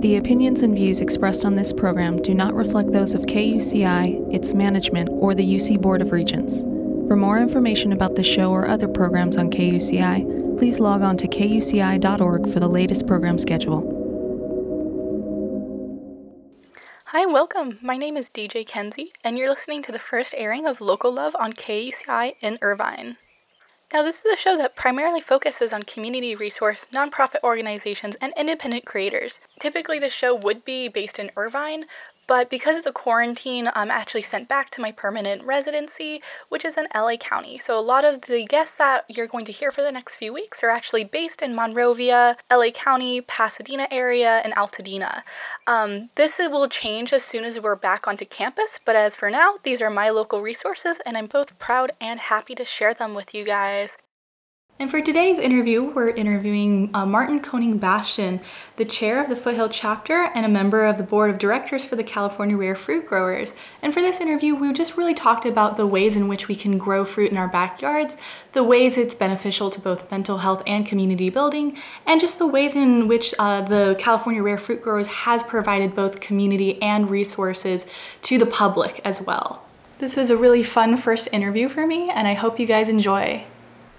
The 0.00 0.16
opinions 0.16 0.62
and 0.62 0.74
views 0.74 1.02
expressed 1.02 1.44
on 1.44 1.56
this 1.56 1.74
program 1.74 2.22
do 2.22 2.32
not 2.32 2.54
reflect 2.54 2.90
those 2.90 3.14
of 3.14 3.26
KUCI, 3.26 4.34
its 4.34 4.54
management, 4.54 5.10
or 5.10 5.34
the 5.34 5.44
UC 5.44 5.78
Board 5.78 6.00
of 6.00 6.10
Regents. 6.10 6.62
For 7.06 7.16
more 7.16 7.38
information 7.38 7.92
about 7.92 8.14
the 8.14 8.22
show 8.22 8.50
or 8.50 8.66
other 8.66 8.88
programs 8.88 9.36
on 9.36 9.50
KUCI, 9.50 10.56
please 10.58 10.80
log 10.80 11.02
on 11.02 11.18
to 11.18 11.28
kuci.org 11.28 12.50
for 12.50 12.60
the 12.60 12.66
latest 12.66 13.06
program 13.06 13.36
schedule. 13.36 13.82
Hi, 17.04 17.26
welcome. 17.26 17.78
My 17.82 17.98
name 17.98 18.16
is 18.16 18.30
DJ 18.30 18.66
Kenzie, 18.66 19.12
and 19.22 19.36
you're 19.36 19.50
listening 19.50 19.82
to 19.82 19.92
the 19.92 19.98
first 19.98 20.32
airing 20.34 20.66
of 20.66 20.80
Local 20.80 21.12
Love 21.12 21.36
on 21.38 21.52
KUCI 21.52 22.36
in 22.40 22.58
Irvine. 22.62 23.18
Now, 23.92 24.04
this 24.04 24.24
is 24.24 24.32
a 24.32 24.36
show 24.36 24.56
that 24.56 24.76
primarily 24.76 25.20
focuses 25.20 25.72
on 25.72 25.82
community 25.82 26.36
resource, 26.36 26.86
nonprofit 26.92 27.42
organizations, 27.42 28.14
and 28.20 28.32
independent 28.36 28.84
creators. 28.84 29.40
Typically, 29.58 29.98
the 29.98 30.08
show 30.08 30.32
would 30.32 30.64
be 30.64 30.86
based 30.86 31.18
in 31.18 31.32
Irvine, 31.36 31.86
but 32.30 32.48
because 32.48 32.76
of 32.76 32.84
the 32.84 32.92
quarantine, 32.92 33.72
I'm 33.74 33.90
actually 33.90 34.22
sent 34.22 34.46
back 34.46 34.70
to 34.70 34.80
my 34.80 34.92
permanent 34.92 35.42
residency, 35.42 36.22
which 36.48 36.64
is 36.64 36.76
in 36.76 36.86
LA 36.94 37.16
County. 37.16 37.58
So 37.58 37.76
a 37.76 37.82
lot 37.82 38.04
of 38.04 38.20
the 38.20 38.44
guests 38.44 38.76
that 38.76 39.04
you're 39.08 39.26
going 39.26 39.44
to 39.46 39.52
hear 39.52 39.72
for 39.72 39.82
the 39.82 39.90
next 39.90 40.14
few 40.14 40.32
weeks 40.32 40.62
are 40.62 40.70
actually 40.70 41.02
based 41.02 41.42
in 41.42 41.56
Monrovia, 41.56 42.36
LA 42.48 42.70
County, 42.70 43.20
Pasadena 43.20 43.88
area, 43.90 44.42
and 44.44 44.54
Altadena. 44.54 45.24
Um, 45.66 46.10
this 46.14 46.38
will 46.38 46.68
change 46.68 47.12
as 47.12 47.24
soon 47.24 47.42
as 47.42 47.58
we're 47.58 47.74
back 47.74 48.06
onto 48.06 48.24
campus, 48.24 48.78
but 48.84 48.94
as 48.94 49.16
for 49.16 49.28
now, 49.28 49.54
these 49.64 49.82
are 49.82 49.90
my 49.90 50.08
local 50.08 50.40
resources, 50.40 50.98
and 51.04 51.16
I'm 51.16 51.26
both 51.26 51.58
proud 51.58 51.90
and 52.00 52.20
happy 52.20 52.54
to 52.54 52.64
share 52.64 52.94
them 52.94 53.12
with 53.12 53.34
you 53.34 53.44
guys. 53.44 53.96
And 54.80 54.90
for 54.90 55.02
today's 55.02 55.38
interview, 55.38 55.82
we're 55.82 56.08
interviewing 56.08 56.88
uh, 56.94 57.04
Martin 57.04 57.40
Koning 57.40 57.78
Bastiaan, 57.78 58.42
the 58.76 58.86
chair 58.86 59.22
of 59.22 59.28
the 59.28 59.36
Foothill 59.36 59.68
chapter 59.68 60.30
and 60.34 60.46
a 60.46 60.48
member 60.48 60.86
of 60.86 60.96
the 60.96 61.04
board 61.04 61.28
of 61.28 61.36
directors 61.36 61.84
for 61.84 61.96
the 61.96 62.02
California 62.02 62.56
Rare 62.56 62.74
Fruit 62.74 63.06
Growers. 63.06 63.52
And 63.82 63.92
for 63.92 64.00
this 64.00 64.22
interview, 64.22 64.54
we 64.54 64.72
just 64.72 64.96
really 64.96 65.12
talked 65.12 65.44
about 65.44 65.76
the 65.76 65.86
ways 65.86 66.16
in 66.16 66.28
which 66.28 66.48
we 66.48 66.56
can 66.56 66.78
grow 66.78 67.04
fruit 67.04 67.30
in 67.30 67.36
our 67.36 67.46
backyards, 67.46 68.16
the 68.54 68.64
ways 68.64 68.96
it's 68.96 69.14
beneficial 69.14 69.68
to 69.68 69.78
both 69.78 70.10
mental 70.10 70.38
health 70.38 70.62
and 70.66 70.86
community 70.86 71.28
building, 71.28 71.76
and 72.06 72.18
just 72.18 72.38
the 72.38 72.46
ways 72.46 72.74
in 72.74 73.06
which 73.06 73.34
uh, 73.38 73.60
the 73.60 73.96
California 73.98 74.42
Rare 74.42 74.56
Fruit 74.56 74.80
Growers 74.80 75.08
has 75.08 75.42
provided 75.42 75.94
both 75.94 76.20
community 76.20 76.80
and 76.80 77.10
resources 77.10 77.84
to 78.22 78.38
the 78.38 78.46
public 78.46 79.02
as 79.04 79.20
well. 79.20 79.62
This 79.98 80.16
was 80.16 80.30
a 80.30 80.38
really 80.38 80.62
fun 80.62 80.96
first 80.96 81.28
interview 81.32 81.68
for 81.68 81.86
me, 81.86 82.08
and 82.08 82.26
I 82.26 82.32
hope 82.32 82.58
you 82.58 82.64
guys 82.64 82.88
enjoy. 82.88 83.44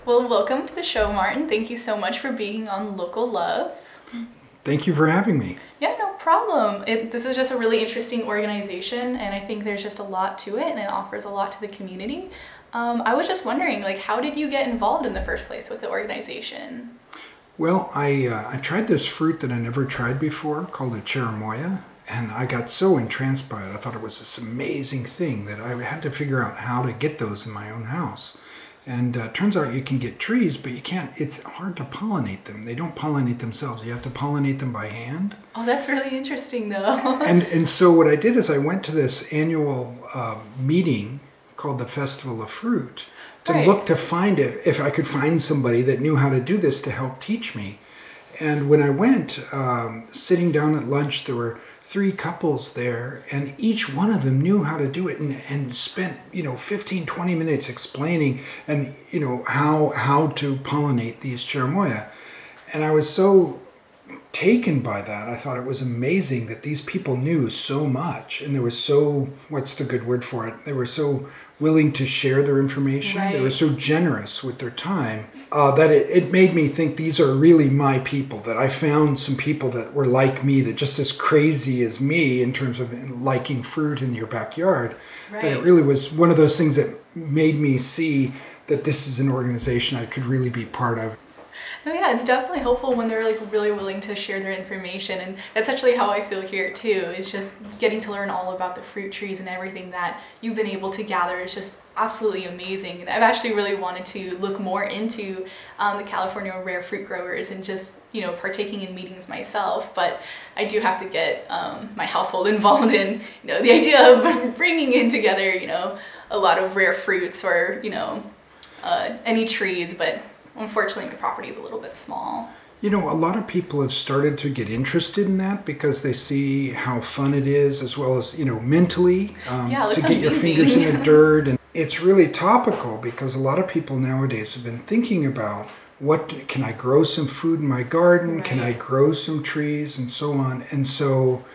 Well, 0.03 0.27
welcome 0.27 0.66
to 0.66 0.73
the 0.73 0.81
show, 0.81 1.13
Martin. 1.13 1.47
Thank 1.47 1.69
you 1.69 1.75
so 1.75 1.95
much 1.95 2.17
for 2.17 2.31
being 2.31 2.67
on 2.67 2.97
Local 2.97 3.30
Love. 3.30 3.88
Thank 4.63 4.88
you 4.88 4.95
for 4.95 5.08
having 5.08 5.38
me. 5.38 5.59
Yeah, 5.80 5.95
no 5.99 6.13
problem. 6.13 6.83
It, 6.88 7.11
this 7.11 7.23
is 7.23 7.35
just 7.35 7.52
a 7.52 7.58
really 7.58 7.83
interesting 7.83 8.23
organization, 8.23 9.16
and 9.16 9.35
I 9.35 9.39
think 9.39 9.63
there's 9.63 9.83
just 9.83 9.99
a 9.99 10.03
lot 10.03 10.39
to 10.39 10.58
it, 10.58 10.66
and 10.66 10.80
it 10.80 10.89
offers 10.89 11.25
a 11.25 11.30
lot 11.30 11.52
to 11.52 11.61
the 11.61 11.67
community. 11.67 12.31
Um, 12.73 13.03
I 13.05 13.13
was 13.13 13.27
just 13.27 13.45
wondering, 13.45 13.81
like, 13.81 13.99
how 13.99 14.19
did 14.19 14.35
you 14.35 14.49
get 14.49 14.67
involved 14.67 15.05
in 15.05 15.13
the 15.13 15.21
first 15.21 15.45
place 15.45 15.69
with 15.69 15.81
the 15.81 15.89
organization? 15.89 16.97
Well, 17.59 17.91
I 17.93 18.25
uh, 18.25 18.49
I 18.49 18.58
tried 18.58 18.88
this 18.88 19.05
fruit 19.05 19.39
that 19.41 19.52
I 19.52 19.59
never 19.59 19.86
tried 19.86 20.19
before 20.19 20.65
called 20.65 20.95
a 20.95 21.02
cherimoya, 21.02 21.83
and 22.09 22.31
I 22.31 22.47
got 22.47 22.71
so 22.71 22.97
entranced 22.97 23.49
by 23.49 23.67
it. 23.67 23.71
I 23.71 23.77
thought 23.77 23.93
it 23.93 24.02
was 24.02 24.17
this 24.17 24.39
amazing 24.39 25.05
thing 25.05 25.45
that 25.45 25.59
I 25.59 25.75
had 25.83 26.02
to 26.02 26.09
figure 26.09 26.43
out 26.43 26.58
how 26.58 26.81
to 26.81 26.91
get 26.91 27.19
those 27.19 27.45
in 27.45 27.52
my 27.52 27.69
own 27.69 27.83
house. 27.83 28.36
And 28.85 29.15
uh, 29.15 29.27
turns 29.29 29.55
out 29.55 29.73
you 29.73 29.83
can 29.83 29.99
get 29.99 30.17
trees, 30.17 30.57
but 30.57 30.71
you 30.71 30.81
can't. 30.81 31.11
It's 31.15 31.43
hard 31.43 31.77
to 31.77 31.83
pollinate 31.83 32.45
them. 32.45 32.63
They 32.63 32.73
don't 32.73 32.95
pollinate 32.95 33.37
themselves. 33.37 33.85
You 33.85 33.91
have 33.91 34.01
to 34.01 34.09
pollinate 34.09 34.57
them 34.57 34.73
by 34.73 34.87
hand. 34.87 35.35
Oh, 35.53 35.65
that's 35.65 35.87
really 35.87 36.17
interesting, 36.17 36.69
though. 36.69 37.21
and 37.21 37.43
and 37.43 37.67
so 37.67 37.91
what 37.91 38.07
I 38.07 38.15
did 38.15 38.35
is 38.35 38.49
I 38.49 38.57
went 38.57 38.83
to 38.85 38.91
this 38.91 39.31
annual 39.31 39.97
uh, 40.15 40.39
meeting 40.57 41.20
called 41.58 41.77
the 41.77 41.86
Festival 41.86 42.41
of 42.41 42.49
Fruit 42.49 43.05
to 43.43 43.53
right. 43.53 43.67
look 43.67 43.86
to 43.86 43.95
find 43.95 44.39
it 44.39 44.59
if 44.65 44.80
I 44.80 44.89
could 44.89 45.05
find 45.05 45.39
somebody 45.39 45.83
that 45.83 46.02
knew 46.02 46.15
how 46.15 46.30
to 46.30 46.39
do 46.39 46.58
this 46.58 46.81
to 46.81 46.91
help 46.91 47.21
teach 47.21 47.55
me. 47.55 47.80
And 48.39 48.70
when 48.70 48.81
I 48.81 48.89
went, 48.89 49.39
um, 49.53 50.08
sitting 50.11 50.52
down 50.52 50.75
at 50.75 50.86
lunch, 50.86 51.25
there 51.25 51.36
were 51.36 51.59
three 51.91 52.13
couples 52.13 52.71
there 52.71 53.21
and 53.33 53.53
each 53.57 53.93
one 53.93 54.09
of 54.09 54.23
them 54.23 54.39
knew 54.39 54.63
how 54.63 54.77
to 54.77 54.87
do 54.87 55.09
it 55.09 55.19
and, 55.19 55.41
and 55.49 55.75
spent 55.75 56.17
you 56.31 56.41
know 56.41 56.55
15 56.55 57.05
20 57.05 57.35
minutes 57.35 57.67
explaining 57.67 58.39
and 58.65 58.95
you 59.11 59.19
know 59.19 59.43
how 59.47 59.89
how 59.89 60.27
to 60.27 60.55
pollinate 60.55 61.19
these 61.19 61.43
cherimoya. 61.43 62.07
And 62.73 62.85
i 62.85 62.91
was 62.91 63.09
so 63.09 63.59
taken 64.31 64.79
by 64.79 65.02
that 65.02 65.27
i 65.27 65.35
thought 65.35 65.57
it 65.57 65.65
was 65.65 65.81
amazing 65.81 66.47
that 66.47 66.63
these 66.63 66.79
people 66.79 67.17
knew 67.17 67.49
so 67.49 67.85
much 67.85 68.39
and 68.39 68.55
they 68.55 68.59
were 68.59 68.71
so 68.71 69.27
what's 69.49 69.75
the 69.75 69.83
good 69.83 70.08
word 70.08 70.23
for 70.23 70.47
it? 70.47 70.63
They 70.63 70.71
were 70.71 70.85
so 70.85 71.27
willing 71.61 71.94
to 71.94 72.05
share 72.05 72.44
their 72.44 72.60
information. 72.60 73.22
Right. 73.22 73.33
They 73.33 73.39
were 73.39 73.52
so 73.52 73.70
generous 73.70 74.44
with 74.44 74.60
their 74.60 74.72
time 74.72 75.30
uh, 75.52 75.72
that 75.72 75.92
it, 75.92 76.10
it 76.10 76.32
made 76.32 76.54
me 76.54 76.67
think 76.67 76.98
these 76.98 77.20
are 77.20 77.33
really 77.33 77.70
my 77.70 77.99
people. 77.99 78.39
That 78.39 78.58
I 78.58 78.67
found 78.67 79.20
some 79.20 79.38
people 79.38 79.70
that 79.70 79.94
were 79.94 80.05
like 80.05 80.44
me, 80.44 80.61
that 80.61 80.76
just 80.76 81.00
as 81.00 81.11
crazy 81.11 81.83
as 81.83 82.02
me 82.02 82.42
in 82.42 82.52
terms 82.52 82.80
of 82.80 82.92
liking 83.21 83.64
fruit 83.64 84.02
in 84.02 84.14
your 84.14 84.27
backyard. 84.27 84.95
Right. 85.32 85.44
That 85.44 85.52
it 85.54 85.64
really 85.64 85.83
was 85.83 86.11
one 86.11 86.32
of 86.32 86.38
those 86.38 86.58
things 86.58 86.76
that 86.76 86.89
made 87.16 87.60
me 87.60 87.77
see 87.77 88.33
that 88.67 88.83
this 88.83 89.08
is 89.08 89.20
an 89.20 89.32
organization 89.32 89.98
I 89.98 90.05
could 90.05 90.26
really 90.26 90.50
be 90.50 90.66
part 90.66 90.98
of. 90.98 91.16
Oh 91.86 91.92
yeah, 91.92 92.11
it's 92.11 92.23
definitely 92.23 92.59
helpful 92.59 92.93
when 92.93 93.08
they're 93.08 93.23
like 93.23 93.52
really 93.52 93.71
willing 93.71 93.99
to 94.02 94.15
share 94.15 94.39
their 94.39 94.52
information 94.52 95.19
and 95.19 95.36
that's 95.55 95.67
actually 95.67 95.95
how 95.95 96.11
I 96.11 96.21
feel 96.21 96.42
here 96.42 96.71
too. 96.71 97.11
It's 97.17 97.31
just 97.31 97.55
getting 97.80 97.99
to 98.02 98.11
learn 98.11 98.30
all 98.30 98.53
about 98.53 98.75
the 98.75 98.83
fruit 98.83 99.11
trees 99.11 99.39
and 99.39 99.49
everything 99.49 99.89
that 99.89 100.21
you've 100.41 100.55
been 100.55 100.67
able 100.67 100.91
to 100.91 101.03
gather 101.03 101.39
is 101.39 101.55
just 101.55 101.77
absolutely 101.97 102.45
amazing. 102.45 103.02
And 103.02 103.09
I've 103.09 103.23
actually 103.23 103.53
really 103.53 103.75
wanted 103.75 104.05
to 104.05 104.37
look 104.37 104.59
more 104.59 104.83
into 104.83 105.45
um, 105.80 105.97
the 105.97 106.03
California 106.03 106.53
rare 106.64 106.83
fruit 106.83 107.08
growers 107.08 107.49
and 107.49 107.64
just, 107.64 107.95
you 108.11 108.21
know, 108.21 108.33
partaking 108.33 108.81
in 108.81 108.93
meetings 108.93 109.27
myself. 109.27 109.93
But 109.95 110.21
I 110.55 110.65
do 110.65 110.80
have 110.80 110.99
to 111.02 111.05
get 111.09 111.47
um, 111.49 111.89
my 111.95 112.05
household 112.05 112.47
involved 112.55 112.93
in, 112.93 113.21
you 113.43 113.47
know, 113.47 113.61
the 113.61 113.71
idea 113.71 114.14
of 114.14 114.55
bringing 114.55 114.93
in 114.93 115.09
together, 115.09 115.52
you 115.52 115.67
know, 115.67 115.97
a 116.30 116.37
lot 116.37 116.59
of 116.59 116.75
rare 116.75 116.93
fruits 116.93 117.43
or, 117.43 117.81
you 117.83 117.89
know, 117.89 118.23
uh, 118.83 119.17
any 119.25 119.45
trees. 119.45 119.93
But 119.93 120.21
Unfortunately, 120.56 121.10
my 121.10 121.16
property 121.16 121.48
is 121.48 121.58
a 121.58 121.62
little 121.62 121.80
bit 121.80 121.95
small. 121.95 122.50
You 122.82 122.89
know, 122.89 123.12
a 123.12 123.14
lot 123.14 123.38
of 123.38 123.45
people 123.45 123.82
have 123.84 123.94
started 123.94 124.39
to 124.39 124.50
get 124.50 124.67
interested 124.70 125.28
in 125.28 125.38
that 125.38 125.66
because 125.66 126.02
they 126.02 126.14
see 126.14 126.72
how 126.72 127.00
fun 127.00 127.34
it 127.36 127.45
is, 127.45 127.84
as 127.84 127.95
well 127.98 128.18
as 128.18 128.34
you 128.38 128.44
know, 128.44 128.60
mentally 128.60 129.36
um, 129.48 129.69
yeah, 129.69 129.88
to 129.88 130.01
get 130.01 130.19
your 130.19 130.31
fingers 130.31 130.74
in 130.74 130.98
the 130.98 131.04
dirt, 131.04 131.48
and 131.48 131.60
it's 131.75 132.01
really 132.01 132.28
topical 132.28 132.98
because 132.98 133.36
a 133.36 133.39
lot 133.39 133.60
of 133.60 133.68
people 133.68 133.98
nowadays 133.98 134.56
have 134.56 134.63
been 134.63 134.80
thinking 134.80 135.25
about 135.25 135.68
what 136.00 136.48
can 136.48 136.63
I 136.63 136.72
grow 136.72 137.04
some 137.04 137.28
food 137.28 137.60
in 137.60 137.68
my 137.68 137.83
garden? 137.83 138.38
Right. 138.38 138.45
Can 138.45 138.60
I 138.60 138.74
grow 138.74 139.13
some 139.13 139.44
trees 139.44 140.00
and 140.00 140.10
so 140.10 140.33
on? 140.33 140.63
And 140.72 140.88
so, 140.88 141.45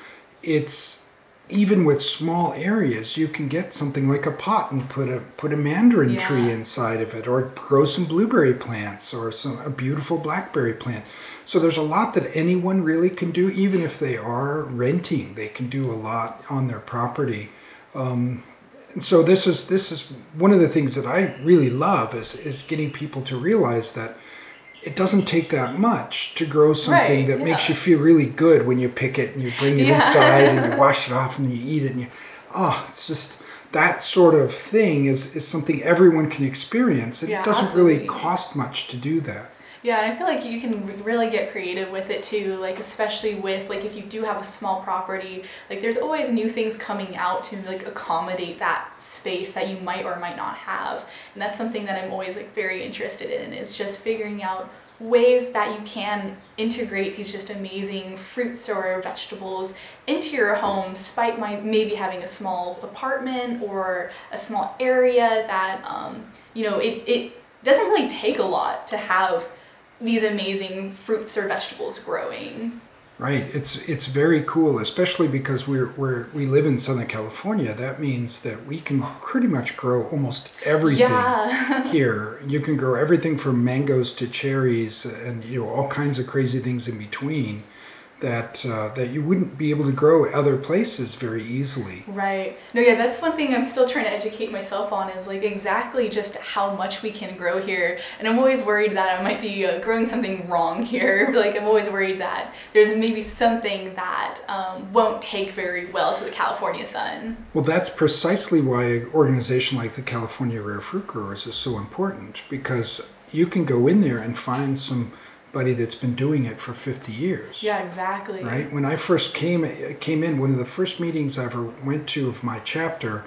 it's 0.45 1.01
even 1.49 1.84
with 1.84 2.03
small 2.03 2.53
areas, 2.55 3.17
you 3.17 3.29
can 3.29 3.47
get 3.47 3.73
something 3.73 4.09
like 4.09 4.27
a 4.27 4.33
pot 4.33 4.73
and 4.73 4.89
put 4.91 5.09
a 5.09 5.21
put 5.37 5.53
a 5.53 5.57
mandarin 5.57 6.15
yeah. 6.15 6.27
tree 6.27 6.51
inside 6.51 7.01
of 7.01 7.15
it, 7.15 7.29
or 7.29 7.43
grow 7.43 7.84
some 7.84 8.05
blueberry 8.05 8.55
plants, 8.55 9.15
or 9.15 9.31
some 9.31 9.61
a 9.61 9.71
beautiful 9.71 10.19
blackberry 10.19 10.75
plant. 10.75 11.05
So 11.45 11.61
there's 11.61 11.77
a 11.77 11.83
lot 11.83 12.15
that 12.15 12.29
anyone 12.37 12.83
really 12.83 13.11
can 13.11 13.31
do, 13.31 13.49
even 13.51 13.83
if 13.83 13.99
they 13.99 14.17
are 14.17 14.62
renting. 14.62 15.34
They 15.34 15.49
can 15.49 15.69
do 15.69 15.91
a 15.91 15.95
lot 15.95 16.45
on 16.51 16.67
their 16.67 16.81
property. 16.81 17.51
Um, 17.95 18.43
and 18.93 19.05
so 19.05 19.23
this 19.23 19.47
is 19.47 19.69
this 19.69 19.93
is 19.93 20.11
one 20.34 20.53
of 20.53 20.59
the 20.59 20.69
things 20.69 20.95
that 20.97 21.07
I 21.07 21.37
really 21.43 21.71
love 21.71 22.15
is 22.15 22.34
is 22.34 22.63
getting 22.63 22.91
people 22.91 23.23
to 23.23 23.37
realize 23.37 23.93
that 23.93 24.17
it 24.86 24.94
doesn't 24.94 25.24
take 25.24 25.50
that 25.50 25.78
much 25.78 26.32
to 26.36 26.47
grow 26.47 26.72
something 26.72 27.18
right, 27.18 27.27
that 27.27 27.41
yeah. 27.41 27.44
makes 27.44 27.68
you 27.68 27.74
feel 27.74 27.98
really 27.98 28.24
good 28.24 28.66
when 28.66 28.78
you 28.78 28.88
pick 28.88 29.18
it 29.18 29.34
and 29.34 29.42
you 29.42 29.53
bring 29.59 29.80
it 29.80 29.86
yeah. 29.86 29.97
inside 29.97 30.44
and 30.44 30.72
you 30.72 30.78
wash 30.78 31.09
it 31.09 31.12
off 31.12 31.38
and 31.38 31.53
you 31.53 31.60
eat 31.60 31.83
it 31.83 31.91
and 31.91 32.03
you 32.03 32.06
oh 32.54 32.84
it's 32.86 33.09
just 33.09 33.38
that 33.72 34.00
sort 34.00 34.34
of 34.34 34.54
thing 34.54 35.06
is, 35.06 35.34
is 35.34 35.47
something 35.47 35.83
everyone 35.83 36.30
can 36.30 36.44
experience 36.44 37.22
it 37.22 37.28
yeah, 37.28 37.42
doesn't 37.42 37.65
absolutely. 37.65 37.94
really 37.94 38.06
cost 38.06 38.54
much 38.54 38.86
to 38.86 38.97
do 38.97 39.21
that 39.21 39.50
yeah, 39.86 40.00
I 40.00 40.12
feel 40.12 40.27
like 40.27 40.44
you 40.44 40.60
can 40.60 41.04
really 41.04 41.30
get 41.30 41.53
creative 41.53 41.92
with 41.92 42.10
it 42.10 42.21
too, 42.21 42.56
like 42.56 42.80
especially 42.80 43.36
with 43.36 43.71
like 43.71 43.84
if 43.84 43.94
you 43.94 44.03
do 44.03 44.24
have 44.24 44.41
a 44.41 44.42
small 44.42 44.83
property, 44.83 45.44
like 45.71 45.80
there's 45.80 45.97
always 45.97 46.28
new 46.28 46.50
things 46.50 46.77
coming 46.77 47.16
out 47.16 47.44
to 47.44 47.56
like 47.62 47.86
accommodate 47.86 48.59
that 48.59 48.91
space 48.98 49.53
that 49.53 49.68
you 49.68 49.77
might 49.77 50.04
or 50.04 50.18
might 50.18 50.36
not 50.36 50.56
have. 50.56 51.04
And 51.34 51.41
that's 51.41 51.56
something 51.56 51.84
that 51.84 52.03
I'm 52.03 52.10
always 52.10 52.34
like 52.34 52.53
very 52.53 52.84
interested 52.84 53.30
in 53.30 53.53
is 53.53 53.72
just 53.72 54.00
figuring 54.00 54.42
out 54.42 54.68
ways 54.98 55.50
that 55.50 55.78
you 55.78 55.86
can 55.86 56.36
integrate 56.56 57.16
these 57.16 57.30
just 57.30 57.50
amazing 57.50 58.16
fruits 58.16 58.68
or 58.68 59.00
vegetables 59.03 59.72
into 60.09 60.30
your 60.30 60.54
home 60.54 60.94
despite 60.94 61.39
my 61.39 61.60
maybe 61.60 61.94
having 61.94 62.24
a 62.24 62.27
small 62.27 62.80
apartment 62.82 63.62
or 63.62 64.10
a 64.32 64.39
small 64.39 64.74
area 64.80 65.44
that 65.47 65.80
um, 65.86 66.27
you 66.54 66.65
know 66.65 66.78
it, 66.78 67.04
it 67.06 67.32
doesn't 67.62 67.84
really 67.86 68.09
take 68.09 68.39
a 68.39 68.42
lot 68.42 68.86
to 68.86 68.97
have 68.97 69.47
these 70.01 70.22
amazing 70.22 70.93
fruits 70.93 71.37
or 71.37 71.48
vegetables 71.48 71.98
growing. 71.98 72.81
Right. 73.19 73.45
It's 73.54 73.77
it's 73.89 74.07
very 74.07 74.43
cool, 74.43 74.78
especially 74.78 75.27
because 75.27 75.66
we're, 75.66 75.91
we're 75.93 76.27
we 76.34 76.45
live 76.45 76.66
in 76.66 76.78
Southern 76.78 77.07
California. 77.07 77.72
That 77.72 77.98
means 77.98 78.41
that 78.41 78.66
we 78.66 78.78
can 78.78 79.03
pretty 79.22 79.47
much 79.47 79.75
grow 79.75 80.07
almost 80.09 80.51
everything 80.66 81.09
Yeah. 81.09 81.91
here. 81.91 82.43
You 82.47 82.60
can 82.60 82.77
grow 82.77 82.95
everything 82.95 83.39
from 83.39 83.65
mangoes 83.65 84.13
to 84.15 84.28
cherries, 84.28 85.07
and 85.07 85.43
you 85.45 85.60
know 85.65 85.71
all 85.71 85.89
kinds 85.89 86.19
of 86.19 86.27
crazy 86.27 86.59
things 86.59 86.87
in 86.87 86.99
between 86.99 87.63
that 88.21 88.65
uh, 88.65 88.89
that 88.95 89.10
you 89.10 89.22
wouldn't 89.22 89.59
be 89.59 89.71
able 89.71 89.84
to 89.84 89.92
grow 89.92 90.30
other 90.30 90.57
places 90.57 91.15
very 91.15 91.45
easily. 91.45 92.04
Right. 92.07 92.59
No, 92.72 92.80
yeah, 92.80 92.95
that's 92.95 93.21
one 93.21 93.36
thing 93.36 93.54
I'm 93.54 93.65
still 93.65 93.89
trying 93.89 94.07
to 94.07 94.13
educate 94.13 94.51
myself 94.51 94.92
on 94.92 95.10
is 95.10 95.27
like 95.27 95.42
exactly 95.42 96.09
just 96.09 96.36
how 96.36 96.74
much 96.74 97.03
we 97.03 97.10
can 97.10 97.36
grow 97.36 97.60
here. 97.60 98.01
And 98.18 98.27
I'm 98.27 98.39
always 98.39 98.63
worried 98.63 98.97
that 98.97 99.18
I 99.18 99.22
might 99.22 99.41
be 99.41 99.66
uh, 99.66 99.80
growing 99.80 100.07
something 100.07 100.48
wrong 100.48 100.83
here. 100.83 101.30
like, 101.34 101.57
I'm 101.57 101.66
always 101.66 101.89
worried 101.89 102.21
that 102.21 102.54
there's 102.72 102.97
maybe 102.97 103.21
something 103.21 103.95
that 103.95 104.41
um, 104.48 104.92
won't 104.92 105.21
take 105.21 105.51
very 105.51 105.86
well 105.86 106.15
to 106.15 106.24
the 106.24 106.30
California 106.30 106.84
sun. 106.84 107.36
Well, 107.53 107.65
that's 107.65 107.91
precisely 107.91 108.60
why 108.60 108.84
an 108.84 109.10
organization 109.15 109.77
like 109.77 109.95
the 109.95 110.03
California 110.03 110.63
Rare 110.63 110.80
Fruit 110.80 111.07
Growers 111.07 111.47
is 111.47 111.54
so 111.54 111.77
important 111.77 112.41
because 112.48 113.03
you 113.33 113.47
can 113.47 113.65
go 113.65 113.86
in 113.86 114.01
there 114.01 114.18
and 114.18 114.39
find 114.39 114.78
somebody 115.56 115.72
that's 115.72 115.94
been 115.94 116.14
doing 116.14 116.44
it 116.44 116.60
for 116.60 116.74
50 116.74 117.10
years. 117.10 117.62
Yeah, 117.62 117.82
exactly. 117.82 118.44
Right. 118.44 118.70
When 118.70 118.84
I 118.84 118.97
first 118.97 119.32
came 119.32 119.66
came 120.00 120.22
in, 120.22 120.38
one 120.38 120.50
of 120.50 120.58
the 120.58 120.66
first 120.66 121.00
meetings 121.00 121.38
I 121.38 121.44
ever 121.44 121.64
went 121.82 122.06
to 122.08 122.28
of 122.28 122.44
my 122.44 122.58
chapter, 122.58 123.24